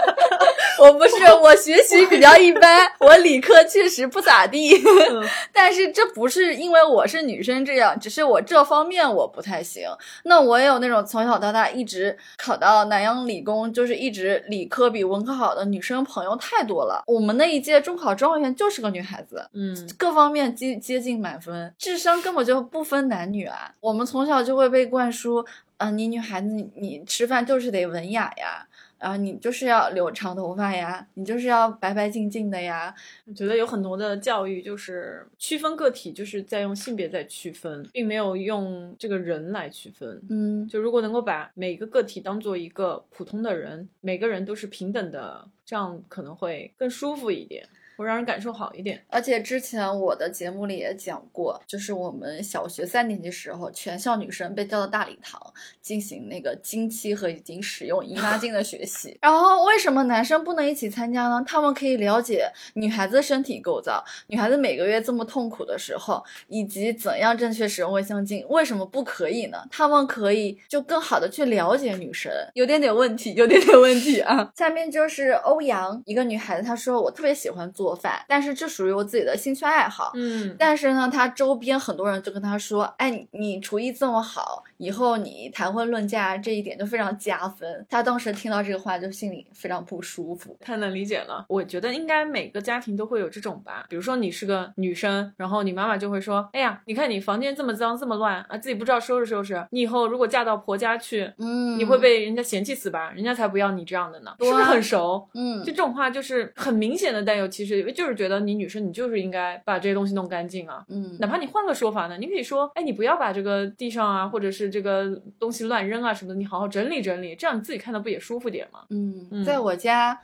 [0.82, 4.76] 我不是，我学习比较一般，我理科确实不咋地。
[4.76, 9.88] 嗯 但是这不是因为我是女生这样，只是我这方面我不太行。
[10.24, 17.02] 那我也有那种从小到大一直考到南洋理工，就是一直理科比文科好的女生朋友太多了。
[17.06, 19.48] 我们那一届中考状元就是个女孩子。
[19.52, 23.72] 嗯，各方面接接近满分，智商根本就不分男女啊！
[23.80, 25.44] 我们从小就会被灌输，
[25.76, 28.66] 啊、你女孩子你你吃饭就是得文雅呀，
[28.98, 32.94] 啊，你就是要留长头发呀，你就是要白白净净的呀，
[33.26, 40.20] 我觉得有很多的教育就是区分个体，就是在用性别在区分，并没有用这个人来区分。
[40.28, 47.66] 嗯，就如果能够把每个个体当做一个普通的人，每个人都是平等的，这样可能会更舒服一点，
[47.98, 49.02] 会让人感受好一点。
[49.08, 55.40] 而且之前我的节目里也讲过，就是我们小学三年级时候，全校女生被叫到大礼堂
[55.82, 59.18] 进行那个经期和已经使用姨妈巾的学习。
[59.20, 61.42] 然后为什么男生不能一起参加呢？
[61.44, 69.58] 他们可以了解女孩子身体构造，女孩子每个月这么痛苦的时候，以及怎样正确使用卫生巾，为什么不可以呢？
[69.70, 74.50] 他们可以就更好的去了解女生，有点点问题，有点点问题啊。
[74.54, 80.12] 下面就是欧阳，一个女孩子，她说我特别喜欢做饭，但是这属于我自己的兴趣爱好。
[80.14, 90.56] 嗯，但是呢，他周边很多人就跟他说：“哎，你你厨艺这么好，以后你谈婚论嫁这一点就非常加分。”他当时听到这个话，就心里非常不舒服。
[90.60, 91.44] 太能理解了。
[91.48, 93.86] 我觉得应该每个家庭都会有这种吧。
[93.88, 99.66] 比如说你是个女生，然后你妈妈就会说：“哎呀，你看你房间这么脏这么乱啊，自己不知道收拾收拾。
[99.70, 103.10] 你以后如果嫁到婆家去，嗯，你会被人家嫌弃死吧？
[103.12, 107.46] 人家才不要你这样的呢，是不是很熟？”嗯就这种话，就是很明显的带有
[107.92, 110.84] 就是觉得你女生你就是应该把这些东西弄干净啊。
[110.88, 118.80] 嗯哪怕你换个说法呢，你可以说，哎，你不要把这个地上啊，或者是这个东西乱扔啊什么的，你好好整理整理，这样你自己看到不也舒服点吗？
[118.90, 120.20] 嗯，嗯在我家。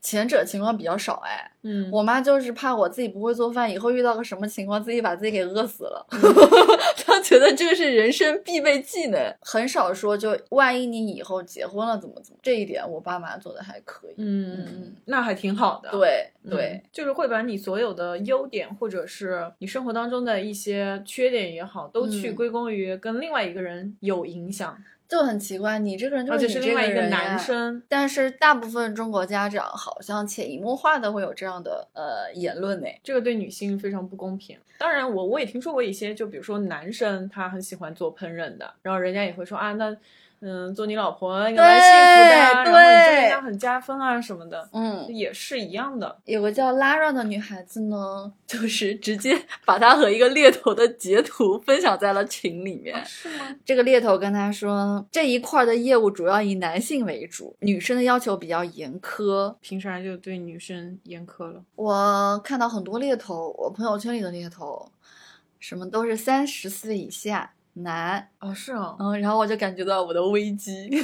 [0.00, 6.06] 前者情况比较少哎，嗯，我妈就是怕我自己不会做饭，以后遇到个什么情况，自己把自己给饿死了。
[6.10, 6.20] 嗯
[7.04, 14.14] 她觉得这个是人生必备技能，很少说就万一你以后结婚了怎么怎么，这一点我爸妈做的还可以。
[14.18, 15.90] 嗯嗯嗯，那还挺好的。
[15.90, 24.76] 对嗯对，就是会把你所有的优点，或者是你生活当中的一些缺点也好，都去嗯归功于跟另外一个人有影响，
[25.08, 27.38] 就很奇怪，你这个人就是另外一个男。
[27.38, 27.82] 生。
[27.88, 32.86] 但是大部分中国家长好像潜移默化的会有这样的呃言论呢。
[33.02, 34.58] 这个对女性非常不公平。
[34.78, 39.96] 当然我，我也听说过一些，就比如说男生他很喜欢做烹饪的，然后人家也会说啊，那
[40.40, 46.16] 嗯，做你老婆应该蛮幸福的啊，然后你这对人家很加分啊什么的，嗯，也是一样的。
[46.24, 53.04] 有个叫 Lara 的女孩子呢，就是直接把她和一个猎头的截图分享在了群里面。
[53.04, 53.46] 是吗？
[53.64, 59.54] 这个猎头跟她说，这一块儿的业务主要以男性为主，女生的要求比较严苛。
[59.60, 61.62] 凭啥就对女生严苛了？
[61.74, 64.90] 我看到很多猎头，我朋友圈里的猎头，
[65.58, 70.88] 什么都是三十岁以下男，哦，是哦，嗯，然后我就感觉到我的危机，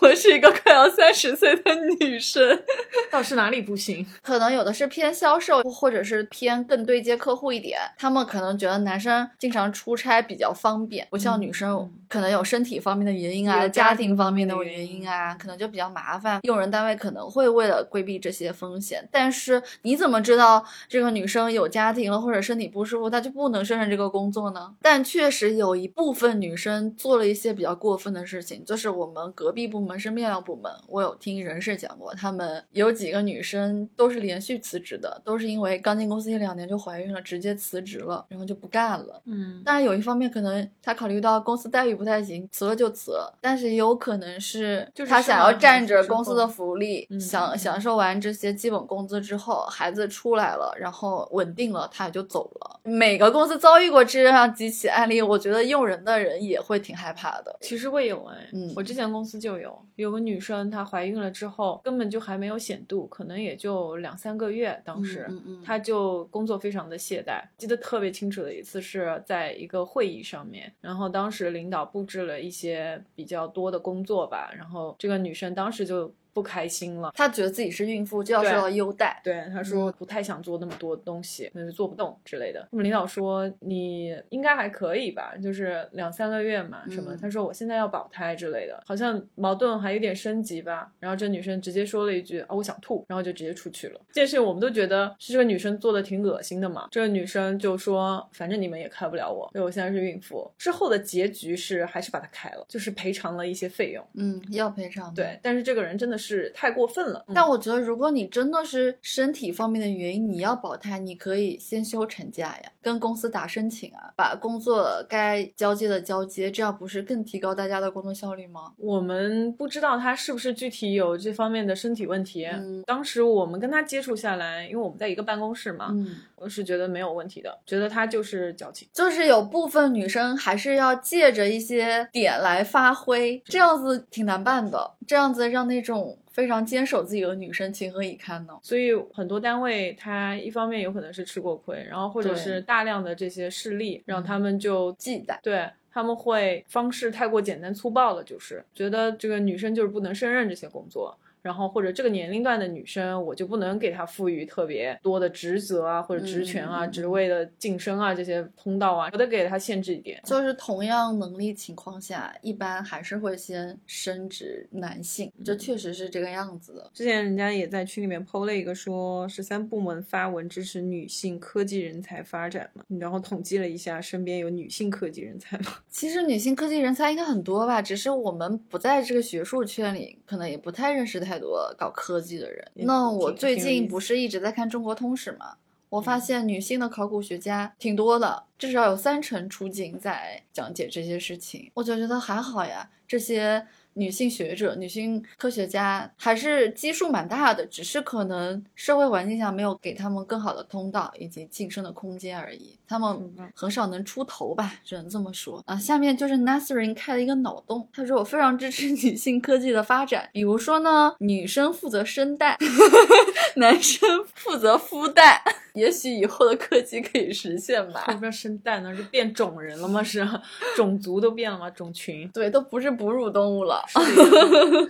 [0.00, 2.62] 我是一个快要三十岁的女生。
[3.10, 4.06] 到底是哪里不行？
[4.22, 7.80] 可能有的是偏销售，或者是偏更对接客户一点。
[7.98, 16.40] 他们可能觉得男生经常出差比较方便，不像女生嗯可能有身体方面的原因啊、家家庭方面的原因原因啊，可能就比较麻烦。
[16.42, 24.74] 用人单位可能会为了规避这些风险，但是你怎么知道这个女生有家庭了或者身体不舒服，她就不能胜任这个工作呢？
[24.80, 39.22] 但确实有一部分女生做了一些比较过分的事情，就是我们隔壁部门是面料部门，我有听人事讲过，他们有几个女生都是连续辞职的，都是因为刚进公司一两年就怀孕了，直接辞职了，然后就不干了。
[39.26, 52.80] 嗯，当然，有一方面可能他考虑到公司待遇不太行，辞了就辞了，但是也有可能是就是他想要占着公司的福利，嗯享嗯享受完这些基本工资之后，孩子出来了，然后稳定了，他也就走了。
[52.84, 57.56] 每个公司遭遇过这样几起案例，我觉得用人的人也会挺害怕的。
[57.60, 67.42] 其实会有哎，嗯我之前公司就有，有有个女生，她怀孕了之后根本就还没有显肚，可能也就两三个月，当时、嗯嗯嗯她就工作非常的懈怠。
[67.58, 77.12] 记得特别清楚的一次是在一个会议上面，然后当时领导布置了一些比较多的工作吧，然后这个女生当时就不开心了。
[77.14, 79.20] 她觉得自己是孕妇就要受到优待。
[79.24, 82.66] 对，她说不太想做那么多东西，可能做不动之类的。
[82.70, 87.14] 那么领导说你应该还可以吧，就是两三个月嘛，什么？
[87.14, 90.92] 嗯她说我现在要保胎之类的，好像矛盾还有点升级吧。
[91.00, 94.00] 然后这女生直接说了一句啊我想吐，然后就直接出去了。
[94.08, 96.88] 这件事情我们都觉得是这个女生做的挺恶心的嘛。
[96.90, 100.50] 这个女生就说反正你们也开不了我，因为我现在是孕妇。
[100.58, 104.04] 之后的结局是还是把她开了，就是赔偿了一些费用。
[104.14, 105.12] 嗯，要赔偿。
[105.14, 107.24] 对，但是这个人真的是太过分了。
[107.34, 118.72] 但我觉得，如果你真的是身体方面的原因，你要保胎，你可以先休产假呀，跟公司打申请啊，把工作该交接的交接，这样不是更提高大家的工作效率吗？
[118.78, 122.46] 我们不知道他是不是具体有这方面的身体问题。
[122.46, 128.88] 嗯当时我们跟他接触下来，因为我们在一个办公室嘛，嗯，我是觉得没有问题的，觉得他就是矫情。
[128.94, 138.58] 就是有部分女生还是要借着一些点来发挥，这样子挺难办的，这样子让那种非常坚守自己的女生情何以堪呢？
[138.62, 145.38] 所以很多单位，他一方面有可能是吃过亏，然后或者是大量的这些事例，让他们就忌惮。
[145.42, 151.16] 对他们会方式太过简单粗暴了，就是觉得这个女生就是不能胜任这些工作。
[151.42, 160.20] 然后或者这个年龄段的女生，我就不能给她赋予特别多的职责啊，或者职权啊、职位的晋升啊这些通道啊，我得给她限制一点。
[160.24, 166.90] 就是同样能力情况下，一般还是会先升职男性，这确实是这个样子的。
[166.92, 175.76] 之前人家也在群里面 PO 了一个说，十三部门发文支持女性科技人才发展嘛，然后统计了一下，身边有女性科技人才吗？
[175.88, 182.66] 其实女性科技人才应该很多吧，只是我们不在这个学术圈里，可能也不太认识太多搞科技的人。
[182.74, 185.56] 那我最近不是一直在看中国通史嘛，
[185.88, 192.90] 我发嗯现女性的考古学家挺多的，至少有三成出镜在讲解这些事情，我就觉得还好呀。
[193.06, 202.78] 这些女性学者、女性科学家还是基数蛮大的，只是可能社会环境下没有给他们更好的通道以及晋升的空间而已。
[202.86, 205.76] 他们很少能出头吧，只能这么说啊。
[205.76, 212.56] 下面就是 Nasrin 开了一个脑洞，他说我非常支持 女性科技的发展，比如说呢，女生负责生蛋，
[213.58, 215.40] 男生负责孵蛋，
[215.74, 218.04] 也许以后的科技可以实现吧。
[218.08, 220.02] 我不要生蛋呢，是变种人了吗？
[220.02, 220.26] 是
[220.76, 221.68] 种族都变了吗？
[221.70, 222.28] 种群？
[222.28, 223.82] 对，都不是哺乳动物了。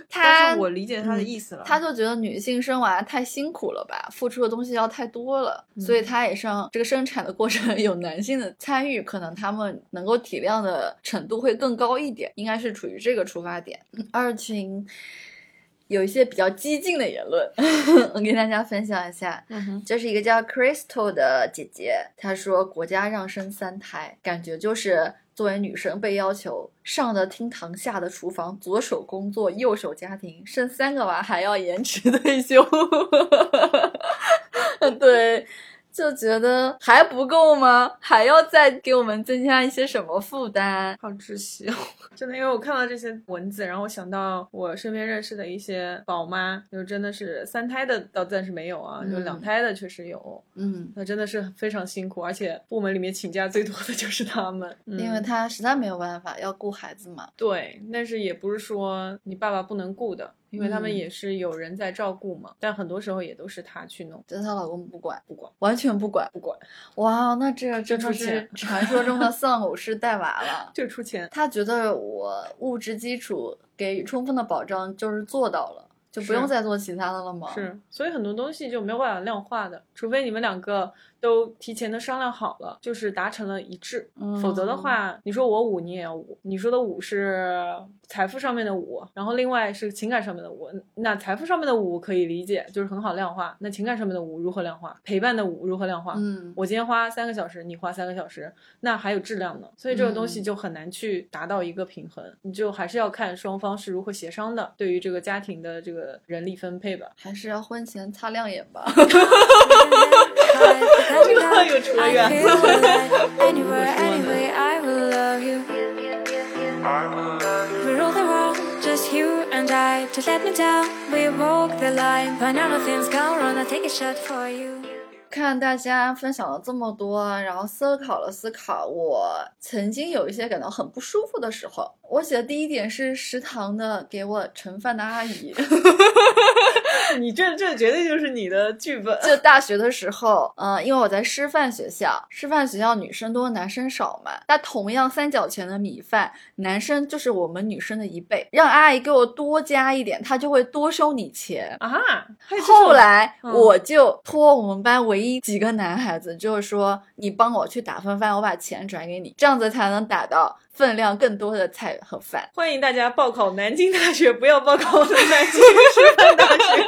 [0.09, 1.63] 他 但是我理解他的意思了。
[1.65, 13.79] 他就觉得女性生娃太辛苦了吧，付出的东西要太多了，所以他也是让这个生产的过程有男性的参与，可能他们能够体谅的程度会更高一点，应该是处于这个出发点。
[13.93, 14.85] 嗯二群
[15.89, 17.51] 有一些比较激进的言论，
[18.13, 19.43] 我跟大家分享一下。
[19.49, 32.63] 嗯，这是一个叫 Crystal 的姐姐，她说国家让生三胎，感觉就是作为女生被要求上的厅堂，下的厨房，左手工作，右手家庭，生三个娃还要延迟退休。
[34.99, 35.47] 对。
[35.99, 37.91] 就觉得还不够吗？
[37.99, 40.97] 还要再给我们增加一些什么负担？
[41.01, 41.73] 好窒息哦！
[42.15, 50.41] 真的，因为我看到这些文字，然后我想到我身边认识的一些宝妈，就真的是三胎的倒暂时没有啊，就嗯两胎的确实有。
[50.55, 57.27] 嗯，那真的是非常辛苦，而且部门里面请假最多的就是他们，因为他实在没有办法，要顾孩子嘛。
[57.35, 66.29] 对，但是也不是说你爸爸不能顾的，因为他们嗯也是有人在照顾嘛，但很多时候也都是她去弄，但她老公不管，不管完全不管。
[66.33, 66.57] 不管
[66.95, 70.71] 哇，那这这就是出钱 传说中的丧偶式带娃了。
[70.75, 71.27] 就出钱。
[71.31, 77.51] 他觉得我物质基础给予充分的保障，就是做到了，就不用再做其他的了吗？
[77.53, 80.91] 是，所以很多东西就没有办法量化的，除非你们两个
[81.21, 84.09] 都提前的商量好了，就是达成了一致，
[84.41, 86.37] 否则的话，你说我五，你也要五。
[86.43, 87.75] 你说的五是
[88.07, 90.69] 财富上面的五，然后另外是情感上面的五。
[90.95, 93.55] 那财富上面的五可以理解，就是很好量化。
[93.59, 94.95] 那情感上面的五如何量化？
[95.03, 96.13] 陪伴的五如何量化？
[96.17, 107.07] 嗯，我今天花三个小时，你花三个小时，那还有质量呢，所以这个东西嗯就很难去达到一个平衡，你就还是要看双方是如何协商的，对于这个家庭的这个人力分配吧。
[107.17, 108.85] 还是要婚前擦亮眼吧。
[111.65, 112.29] 又扯远
[113.39, 115.63] Anywhere, anyway, I will love you.
[117.85, 120.07] We rule the world, just you and I.
[120.13, 120.87] Just let me down.
[121.11, 123.57] We walk the line, but now nothing's gone wrong.
[123.57, 124.81] I'll take a shot for you.
[125.29, 131.93] 看大家分享了这么多，然后思考了思考，我曾经有一些感到很不舒服的时候。
[132.09, 135.53] 我写的第一点是食堂的给我盛饭的阿姨。
[137.19, 139.17] 你这这绝对就是你的剧本。
[139.23, 144.31] 就大学的时候，嗯、因为我在师范学校，师范学校女生多，男生少嘛。
[144.47, 151.75] 那同样三角钱的米饭，男生就是我们女生的一倍，让阿姨给我多加一点，她就会多收你钱。
[151.79, 151.99] 啊，
[152.61, 162.49] 后来嗯我就托我们班唯一几个男孩子，就是说你帮我去打份饭，我把钱转给你，这样子才能打到分量更多的菜和饭。
[162.53, 166.87] 欢迎大家报考南京大学，不要报考南京师范大学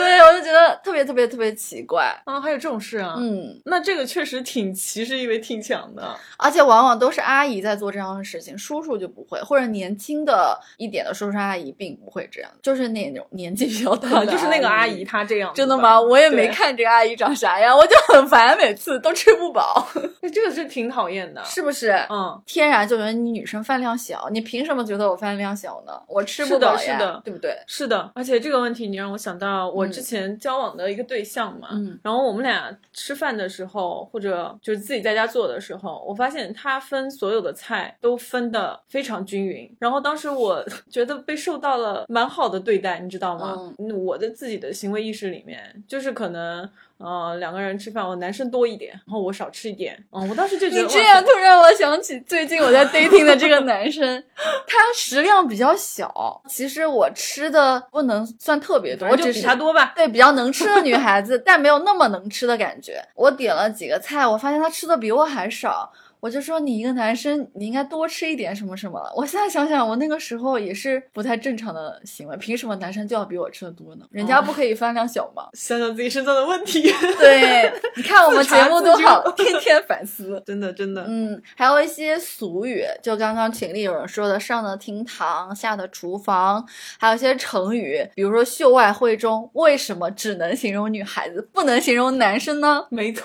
[0.00, 2.14] 对，我就觉得特别特别特别奇怪。
[2.24, 2.40] 啊！
[2.40, 3.14] 还有这种事啊？
[3.18, 6.16] 嗯，那这个确实挺歧视意味挺强的。
[6.38, 15.04] 而且往往都是阿姨在做这样的事情，叔叔就不会，或者年轻的一点的叔叔阿姨并不会这样，就是那种年纪比较大 就是那个阿姨。
[15.04, 16.00] 她这样，真的吗？？
[16.00, 19.86] 我也没看这个阿姨长啥样，我就很烦，每次都吃不饱，
[20.22, 21.42] 哎 这个是挺讨厌的。
[21.44, 21.90] 是不是？
[22.08, 25.92] 嗯，天然就觉得你女生饭量小，你凭什么觉得我饭量小呢？
[26.06, 27.56] 我吃不饱呀，是的对不对？
[27.66, 31.98] 是的，而且这个问题你让我想到我嗯之前交往的一个对象嘛，嗯。
[32.02, 43.74] 然后我们俩吃饭的时候，或者就是自己在家做的时候，我发现他分所有的菜都分的非常均匀，然后当时我觉得被受到了蛮好的对待，你知道吗？
[43.78, 46.68] 嗯我的自己的行为意识里面，就是可能
[47.00, 54.22] 呃两个人吃饭，我男生多一点，然后我少吃一点，嗯，我当时就觉得你这样突然我想起最近我在 dating 的这个男生，
[54.68, 56.42] 他食量比较小。
[56.48, 59.92] 其实我吃的不能算特别多，我只是他多吧。
[59.96, 63.02] 对比较能吃的女孩子，但没有那么能吃的感觉。
[63.14, 65.90] 我点了几个菜，我发现他吃的比我还少。
[66.20, 69.00] 我就说你一个男生，你应该多吃一点什么什么。
[69.16, 72.36] 我现在想想，我那个时候也是不太正常的行为。
[72.36, 74.04] 凭什么男生就要比我吃的多呢？
[74.10, 75.48] 人家不可以饭量小吗？
[75.54, 76.82] 想想自己身上的问题，
[77.18, 80.40] 对，你看我们节目多好，自天天反思。
[80.46, 86.66] 真的真的，嗯，还有一些俗语，就刚刚群里有人说的“上的厅堂，下的厨房”，
[87.00, 92.86] 还有一些成语，比如说“秀外慧中”，为什么只能形容女孩子，不能形容男生呢？
[92.90, 93.24] 没错。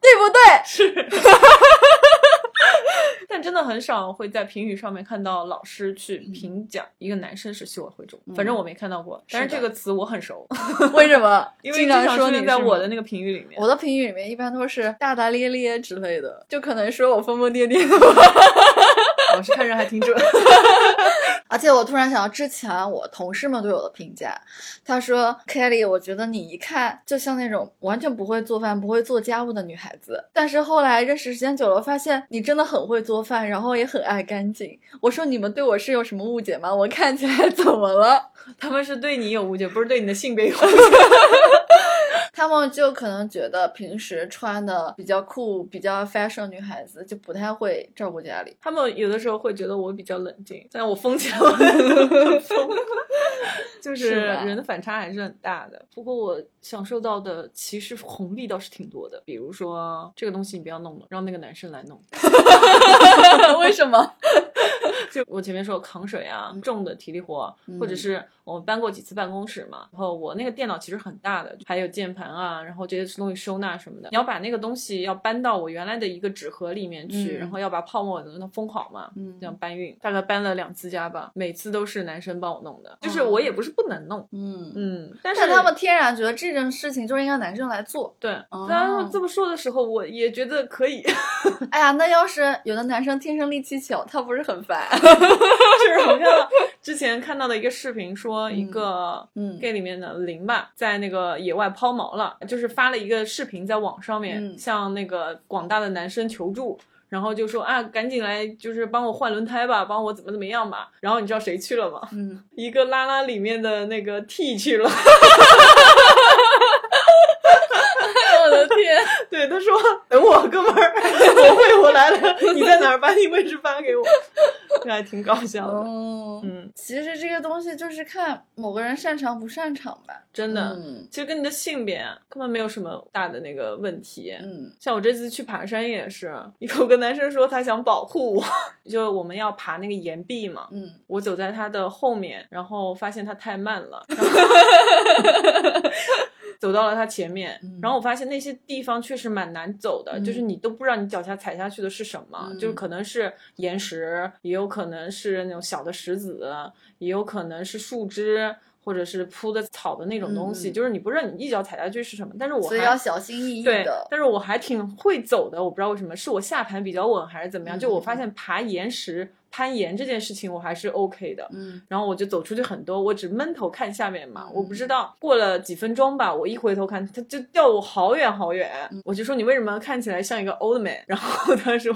[0.00, 0.38] 对不对？
[0.66, 0.90] 是，
[3.28, 9.22] 但真的很少会在评语上面看到老师去评奖一个男生是秀外慧中，反正我没看到过。
[9.30, 10.46] 但是这个词我很熟，
[10.94, 11.46] 为什么？
[11.62, 13.60] 因为经经常说你在我的那个评语里面。
[13.60, 17.96] 我的评语里面一般都是大大咧咧之类的，就可能说我疯疯癫癫的。
[19.34, 20.16] 老师看人还挺准。
[21.46, 24.34] 而且我突然想到之前我同事们对我的评价，
[24.84, 34.76] 他说：“Kelly，我觉得你一看就像那种完全不会做饭、不会做家务的女孩子。”但是后来认识时间久了，发现你真的很会做饭，然后也很爱干净。
[35.00, 36.74] 我说：“你们对我是有什么误解吗？
[36.74, 40.66] 我看起来怎么了？” 他们是对你有误解，不是对你的性别有误解。
[42.34, 48.56] 他们就可能觉得平时穿的比较酷、比较 fashion 女孩子就不太会照顾家里。
[48.60, 52.68] 他们有的时候会觉得我比较冷静，但我疯起来我很疯，
[53.80, 55.80] 就是人的反差还是很大的。
[55.94, 62.00] 不过我享受到的其实红利倒是挺多的，比如说这个东西你不要弄了，让那个男生来弄。
[63.60, 64.12] 为什么？
[65.12, 84.72] 就我前面说扛水啊，重的体力活，嗯或者是我们搬过几次办公室嘛，然后我那个电脑其实很大的，还有键盘啊，然后这些东西收纳什么的，你要把那个东西要搬到我原来的一个纸盒里面去，嗯然后要把泡沫等它封好嘛，嗯这样搬运，大概搬了两次家吧，每次都是男生帮我弄的，就是我也不是不能弄，嗯。
[84.76, 88.14] 嗯，但是但他们天然觉得这件事情就应该男生来做。
[88.18, 88.30] 对，
[88.68, 91.02] 然这么说的时候，我也觉得可以，
[91.70, 94.86] 哎呀，那要是有的男生天生力气小，他不是很烦？
[94.98, 96.48] 就是我看到
[96.82, 106.78] 之前看到的一个视频，说一个嗯 gay 里面的零吧，在那个野外抛锚了，就是发了一个视频在网上面，嗯向那个广大的男生求助。
[107.10, 110.90] 然后就说啊，赶紧来，就是帮我换轮胎吧，帮我怎么怎么样吧。
[110.98, 112.00] 然后你知道谁去了吗？
[112.12, 114.90] 嗯，一个拉拉里面的那个 T 去了。
[118.44, 119.72] 我的天， 对，他说
[120.08, 120.92] 等我哥们儿，
[121.50, 122.98] 我会我来了，你在哪儿？
[122.98, 124.04] 把你位置发给我。
[124.82, 125.72] 这还挺搞笑的。
[125.78, 130.14] 哦，嗯，其实这个东西就是看某个人擅长不擅长吧。
[130.32, 134.34] 真的，嗯其实跟你的性别啊根本没有什么大的那个问题。
[134.42, 138.44] 嗯像我这次去爬山也是，有个男生说他想保护我，
[138.90, 145.90] 就我们要爬那个岩壁嘛，嗯，我走在他的后面，然后发现他太慢了，然后
[146.58, 156.50] 走到了它前面，嗯然后我发现那些地方确实蛮难走的，嗯就是你都不知道你脚下踩下去的是什么，嗯就是可能是岩石，也有可能是那种小的石子，
[156.98, 158.54] 也有可能是树枝。
[158.86, 162.34] 或者是铺的草的那种东西，嗯就是你不知道你一脚踩下去是什么。
[162.38, 164.06] 但是我还要小心翼翼对的，。
[164.10, 167.78] 但是我还挺会走的，我不知道为什么，是我下盘比较稳还是怎么样？
[167.78, 171.48] 嗯就我发现爬岩石、攀岩这件事情我还是 OK 的。
[171.52, 180.96] 嗯，然后我就走出去很多，我只闷头看下面嘛，嗯我不知道过了几分钟吧，我一回头看，他就掉我好远好远，嗯我就说你为什么看起来像一个 old man？
[181.06, 181.94] 然后他说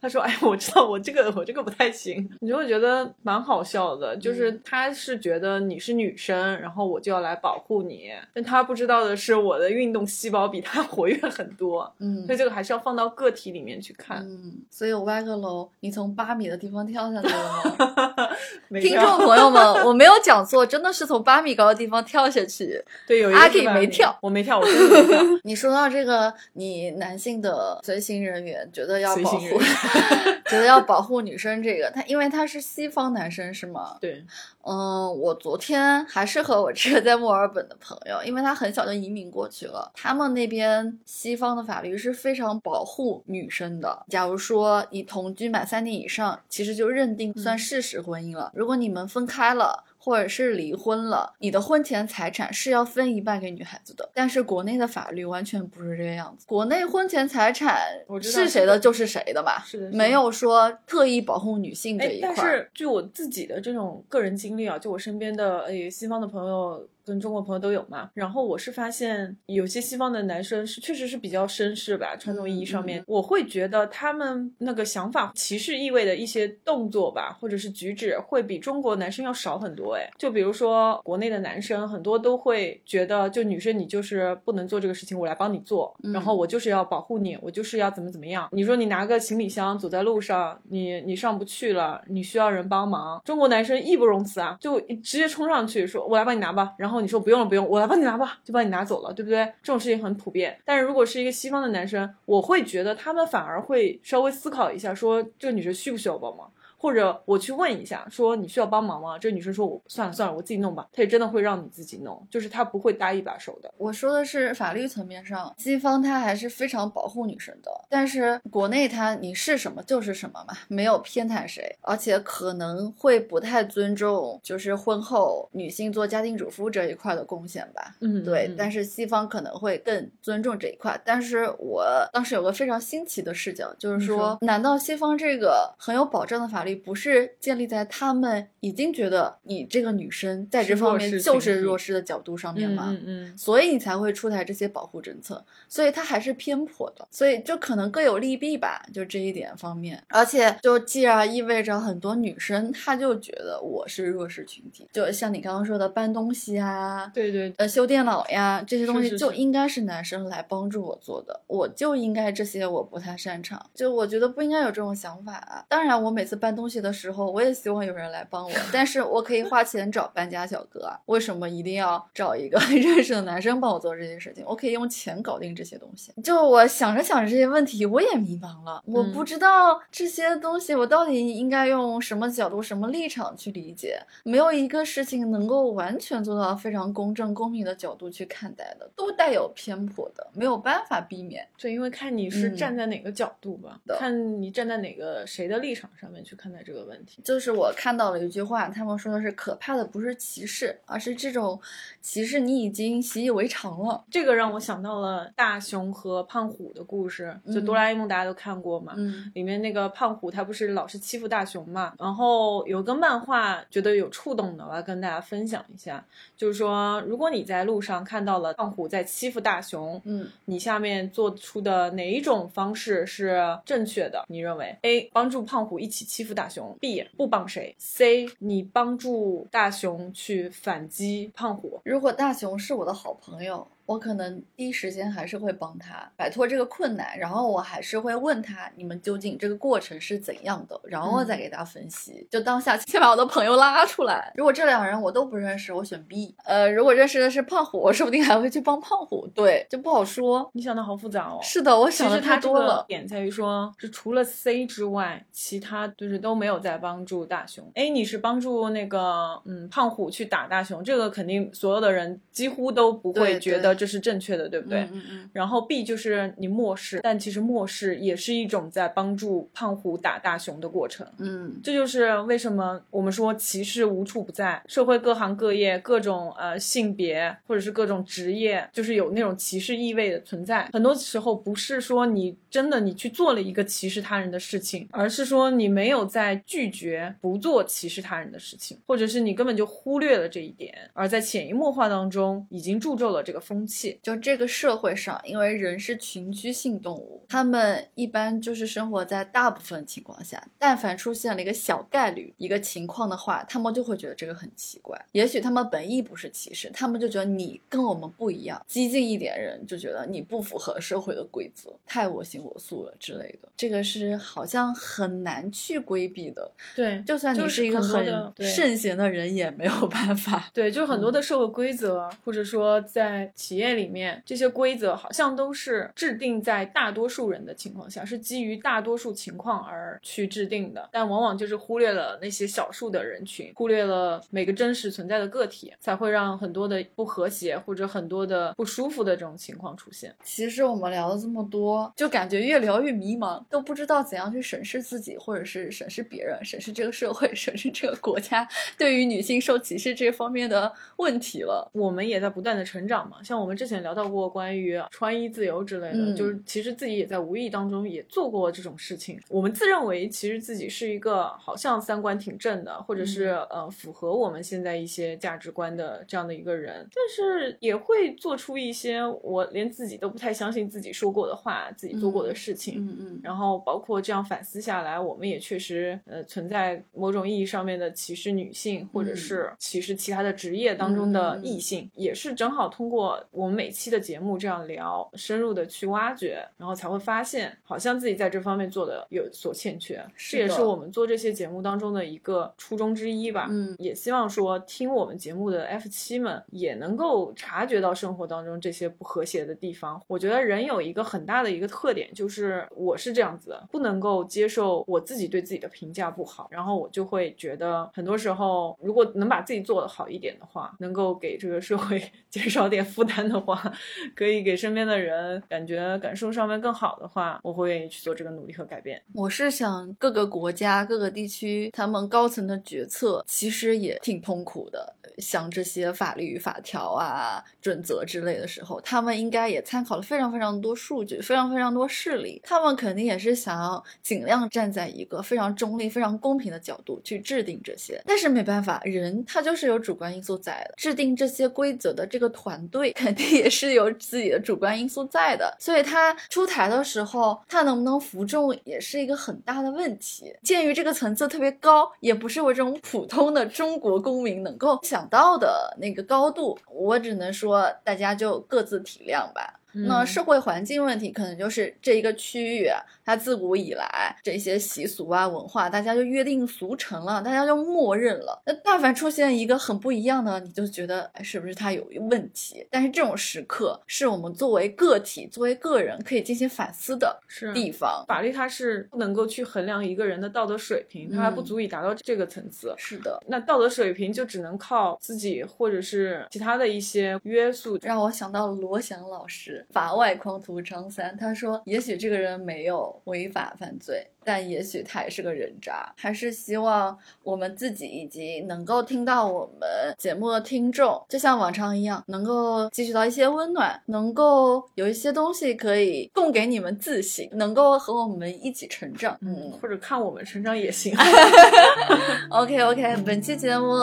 [0.00, 14.18] 他说哎，我知道我这个我这个不太行，你就会觉得蛮好笑的，就是嗯他是觉得你是女生，然后我就要来保护你，但他不知道的是我的运动细胞比他 活跃很多，嗯所以这个还是要放到个体里面去看。
[14.28, 18.28] 嗯，所以我歪个楼，你从八米的地方跳下去了吗？
[18.80, 22.82] 听众朋友们，我没有讲错，真的是从八米高的地方跳下去。
[23.06, 25.22] 对有一个阿 K 没跳我没跳，我真的没跳。
[25.44, 29.60] 你说到这个，你男性的随行人员觉得要保护
[30.50, 33.96] 觉得要保护女生，这个他因为他是西方男生是吗？
[34.00, 34.24] 对，
[34.62, 44.04] 嗯，我昨天还是和我这个在墨尔本的朋友，因为他很小就移民过去了，他们那边西方的法律是非常保护女生的。
[44.08, 48.50] 假如说你同居满三年以上，其实就认定算事实婚姻了。
[48.54, 49.84] 如果你们分开了。
[50.02, 56.46] 或者是离婚了，你的婚前财产是要分一半给女孩子的，但是国内的法律完全不是这个样子。
[56.46, 57.78] 国内婚前财产
[58.22, 62.46] 是谁的就是谁的嘛，是的没有说特意保护女性这哎一，块但。
[62.46, 68.10] 是据我自己的这种个人经历啊，就我身边的诶西方的朋友跟中国朋友都有嘛。
[68.14, 79.94] 然后我是发现有些西方的男生是确实是比较绅士吧，传统意义上面，嗯我会觉得他们那个想法歧视意味的一些动作吧，或者是举止会比中国男生要少很多。
[79.94, 88.48] 哎，就比如说国内的男生很多都会觉得，就女生你就是不能做这个事情，我来帮你做，嗯然后我就是要保护你，我就是要怎么怎么样。
[88.52, 99.44] 你说你拿个行李箱走在路上，你你上不去了，你需要人帮忙，中国男生义不容辞啊，就直接冲上去说：“我来帮你拿吧。”然后你说不用了不用，我来帮你拿吧，就帮你拿走了，对不对？
[99.62, 100.58] 这种事情很普遍。
[100.64, 106.50] 但是如果是一个西方的男生，我会觉得他们反而会稍微思考一下，说这个女生需不需要帮忙。
[106.80, 109.16] 或者我去问一下，说你需要帮忙吗？
[109.16, 110.88] 这个女生说我算了算了，我自己弄吧。
[110.92, 113.72] 她也真的会让你自己弄，就是她不会搭一把手的。
[113.76, 127.94] 我说的是法律层面上，西方它还是非常保护女生的，但是国内它你是什么就是什么嘛，没有偏袒谁，而且可能会不太尊重就是婚后女性做家庭主妇这一块的贡献吧。
[128.00, 130.98] 嗯对，但是是西方可能会更尊重这一块。
[131.04, 142.88] 但是我当时有个非常新奇的视角，就是说，难道西方这个很有保障的法律不是建立在他们已经觉得你这个女生在这方面就是弱势的角度上面吗？
[142.90, 150.02] 嗯嗯所以你才会出台这些保护政策，所以它还是偏颇的，所以就可能各有利弊吧，就这一点方面。
[150.08, 157.10] 而且就既然意味着很多女生她就觉得我是弱势群体，就像你刚刚说的搬东西啊。
[157.14, 165.64] 对对呃，修电脑呀，这些东西就应该是男生来帮助我做的，我就应该这些我不太擅长，就我觉得不应该有这种想法啊。
[165.68, 174.44] 当然，我每次搬东西的时候，我也希望有人来帮我，但是我可以花钱找搬家小哥啊，为什么一定要找一个 认识的男生帮我做这些事情？
[174.46, 176.12] 我可以用钱搞定这些东西。
[176.22, 191.46] 就我想着想着这些问题，我也迷茫了，我不知道这些东西我到底应该用什么角度、什么立场去理解，没有一个事情能够完全做到非常公正、公平的角度去看待的，都带有偏颇的，没有办法避免。
[191.58, 197.22] 对，因为看你是嗯站在哪个角度吧，的看你站在哪个谁的立场上面去看待这个问题。
[197.22, 201.60] 就是我看到了一句话，他们说的是可怕的不是歧视，而是这种
[202.00, 204.04] 歧视你已经习以为常了。
[204.10, 208.94] 这个让我想到了大雄和胖虎的故事，就嗯哆啦 A 梦大家都看过嘛。
[208.96, 216.04] 嗯里面那个胖虎他不是老是欺负大雄嘛，然后有个漫画觉得有触动的，我要跟大家分享一下，
[216.36, 224.24] 就是说如果你在路上看到了胖虎在欺负大雄，嗯你下面做出的哪一种方式是正确的？
[224.28, 225.10] 你认为？A.
[225.12, 227.06] 帮助胖虎一起欺负大大熊；B.
[227.18, 228.26] 不帮谁；C.
[228.38, 231.82] 你帮助大熊去反击胖虎。
[231.84, 242.24] 如果大熊是我的好朋友，我可能第一时间还是会帮他摆脱这个困难，然后我还是会问他你们究竟这个过程是怎样的，然后再给他分析。
[242.30, 244.32] 就当下先把我的朋友拉出来。
[244.36, 246.32] 如果这两人我都不认识，我选 B。
[246.44, 249.26] 呃，如果认识的是胖虎，我说不定还会去帮胖虎。
[249.34, 250.48] 对，就不好说。
[250.52, 251.40] 你想的好复杂哦。
[251.42, 252.84] 是的，我想的太多了。
[252.86, 257.68] 点在于说，是除了 C 之外，其他就是都没有在帮助大雄。
[257.74, 264.80] A 你是帮助那个嗯胖虎去打大雄，这个肯定所有的人几乎都不会觉得对这是正确的，对不对？
[264.92, 271.06] 嗯嗯然后 B 就是你漠视，但其实漠视也是一种在帮助胖虎打大熊的过程。
[271.16, 280.68] 嗯这就是为什么我们说歧视无处不在，社会各行各业、各种呃性别或者是各种职业，就是有那种歧视意味的存在。
[280.74, 294.00] 很多时候不是说你真的你去做了一个歧视他人的事情，而是说你没有在拒绝不做歧视他人的事情，或者是你根本就忽略了这一点，而在潜移默化当中已经铸就了这个风气。
[294.02, 305.00] 就这个社会上，因为人是群居性动物，他们一般就是生活在大部分情况下，但凡出现了一个小概率一个情况的话，他们就会觉得这个很奇怪。
[305.12, 308.60] 也许他们本意不是歧视，他们就觉得你跟我们不一样。
[308.66, 313.48] 激进一点人就觉得你不符合社会的规则，太我行我素了之类的。
[313.56, 320.50] 这个是好像很难去规避的，对，就算你是一个很圣贤的人，也没有办法。
[320.52, 340.14] 对，就很多的社会规则，或者说在企业里面，这些规则好像都是制定在大多数人的情况下，是基于大多数情况而去制定的，但往往就是忽略了那些少数的人群，忽略了每个真实存在的个体，才会让很多的不和谐或者很多的不舒服的这种情况出现。
[340.22, 348.48] 其实我们聊了这么多，就感觉越聊越迷茫，都不知道怎样去审视自己，或者是审视别人，审视这个社会， 审视这个国家
[348.78, 351.68] 对于女性受歧视这方面的问题了。
[351.72, 359.18] 我们也在不断的成长嘛，像我们之前聊到过关于穿衣自由之类的，嗯就是其实自己也在无意当中也做过这种事情。
[359.28, 372.74] 我们自认为其实自己是一个好像三观挺正的，或者是、呃符合我们现在一些价值观的这样的一个人，但是也会做出一些我连自己都不太相信自己说过的话，自己做过的事情。
[372.84, 373.20] 嗯嗯。
[373.22, 390.04] 然后包括这样反思下来，我们也确实呃存在某种意义上面的歧视女性，或者是歧视其他的职业当中的异性，也是正好通过我们每期的节目这样聊，深入的去挖掘，然后才会发现，好像自己在这方面做的有所欠缺。
[390.16, 393.46] 是这也是我们做这些节目当中的一个初衷之一吧。
[393.50, 400.00] 嗯也希望说听我们节目的 F 七们也能够察觉到生活当中这些不和谐的地方。
[400.06, 413.72] 我觉得人有一个很大的一个特点，就是我是这样子的，不能够接受我自己对自己的评价不好，然后我就会觉得很多时候，如果能把自己做得好一点的话，能够给这个社会 减少点负担的话，
[414.14, 419.02] 可以给身边的人感觉感受上面更好的话，我会愿意去做这个努力和改变。
[419.14, 424.94] 我是想各个国家、各个地区，他们高层的决策其实也挺痛苦的。
[425.18, 438.00] 像这些法律法条啊、准则之类的时候，他们应该也参考了非常非常多数据、非常非常多事例，他们肯定也是想要尽量站在一个非常中立、非常公平的角度去制定这些。
[438.06, 450.32] 但是没办法，人他就是有主观因素在的，制定这些规则的这个团队 肯定也是有自己的主观因素在的，所以他出台的时候，他能不能服众也是一个很大的问题。
[450.42, 459.60] 鉴于这个层次特别高，也不是我这种普通的中国公民能够想到的那个高度，我只能说大家就各自体谅吧。
[459.72, 468.40] 那嗯社会环境问题可能就是这一个区域啊，它自古以来这些习俗啊、文化，大家就约定俗成了，大家就默认了。
[468.46, 472.66] 那但凡出现一个很不一样的，你就觉得哎，是不是它有问题？
[472.70, 478.04] 但是这种时刻是我们作为个体、作为个人可以进行反思的是地方。
[478.06, 482.74] 法律它是不能够去衡量一个人的道德水平，它还不嗯足以达到这个层次。
[482.76, 487.78] 是的，那道德水平就只能靠自己或者是其他的一些约束。
[487.82, 499.68] 让我想到了罗翔老师《法外狂徒张三》，他说：“也许这个人没有违法犯罪，但也许他也是个人渣。”还是希望我们自己以及能够听到我们
[499.98, 509.18] 节目的听众，就像往常一样，能够汲取到一些温暖，能够有一些东西可以供给你们自省，能够和我们一起成长。
[509.22, 510.94] 嗯或者看我们成长也行。
[512.30, 513.74] OK OK，本期节目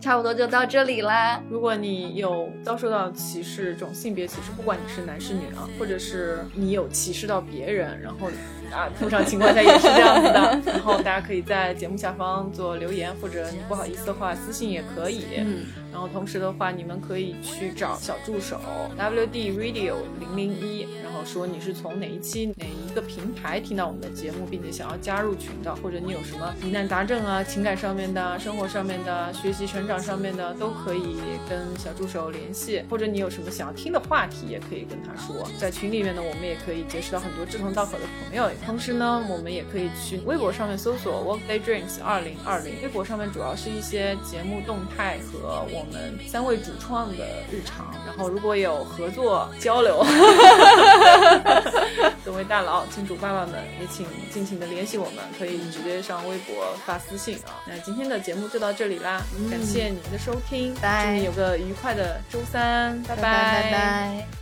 [0.00, 1.40] 差不多就到这里啦。
[1.48, 8.28] 如果你有遭受到歧视，这种性别歧视，不管你是男是女啊，或者是你有歧视到别人，然后
[8.72, 10.72] 啊，通常情况下也是这样子的。
[10.72, 15.24] 然后大家可以在节目下方做留言，或者你不好意思的话私信也可以。
[15.38, 18.60] 嗯，然后同时的话，你们可以去找小助手
[18.98, 31.16] WD Radio 零零一，然后说你是从哪一期哪一个平台听到我们的节目，并且想要加入群的，或者你有什么疑难杂症啊、情感上面的、生活上面的、学习成长上面的，都可以
[31.48, 35.48] 跟小助手联系，或者你有什么想要听的话题，也可以跟他说。
[35.58, 38.50] 在群里面呢，我们也可以结识到很多志同道合的朋友。
[38.64, 47.94] 同时呢，我们也可以去微博上面搜索 Workday Dreams 二零二零，微博上面主要是一些节目动态和我们三位主创的日常。
[48.06, 50.04] 然后如果有合作交流，
[52.24, 57.56] 各位大佬、金主爸爸们也请尽情的联系我们，可以直接上微博发私信啊。
[57.66, 64.41] 那今天的节目就到这里啦，感谢你们的收听，拜祝你有个愉快的周三，拜拜拜拜。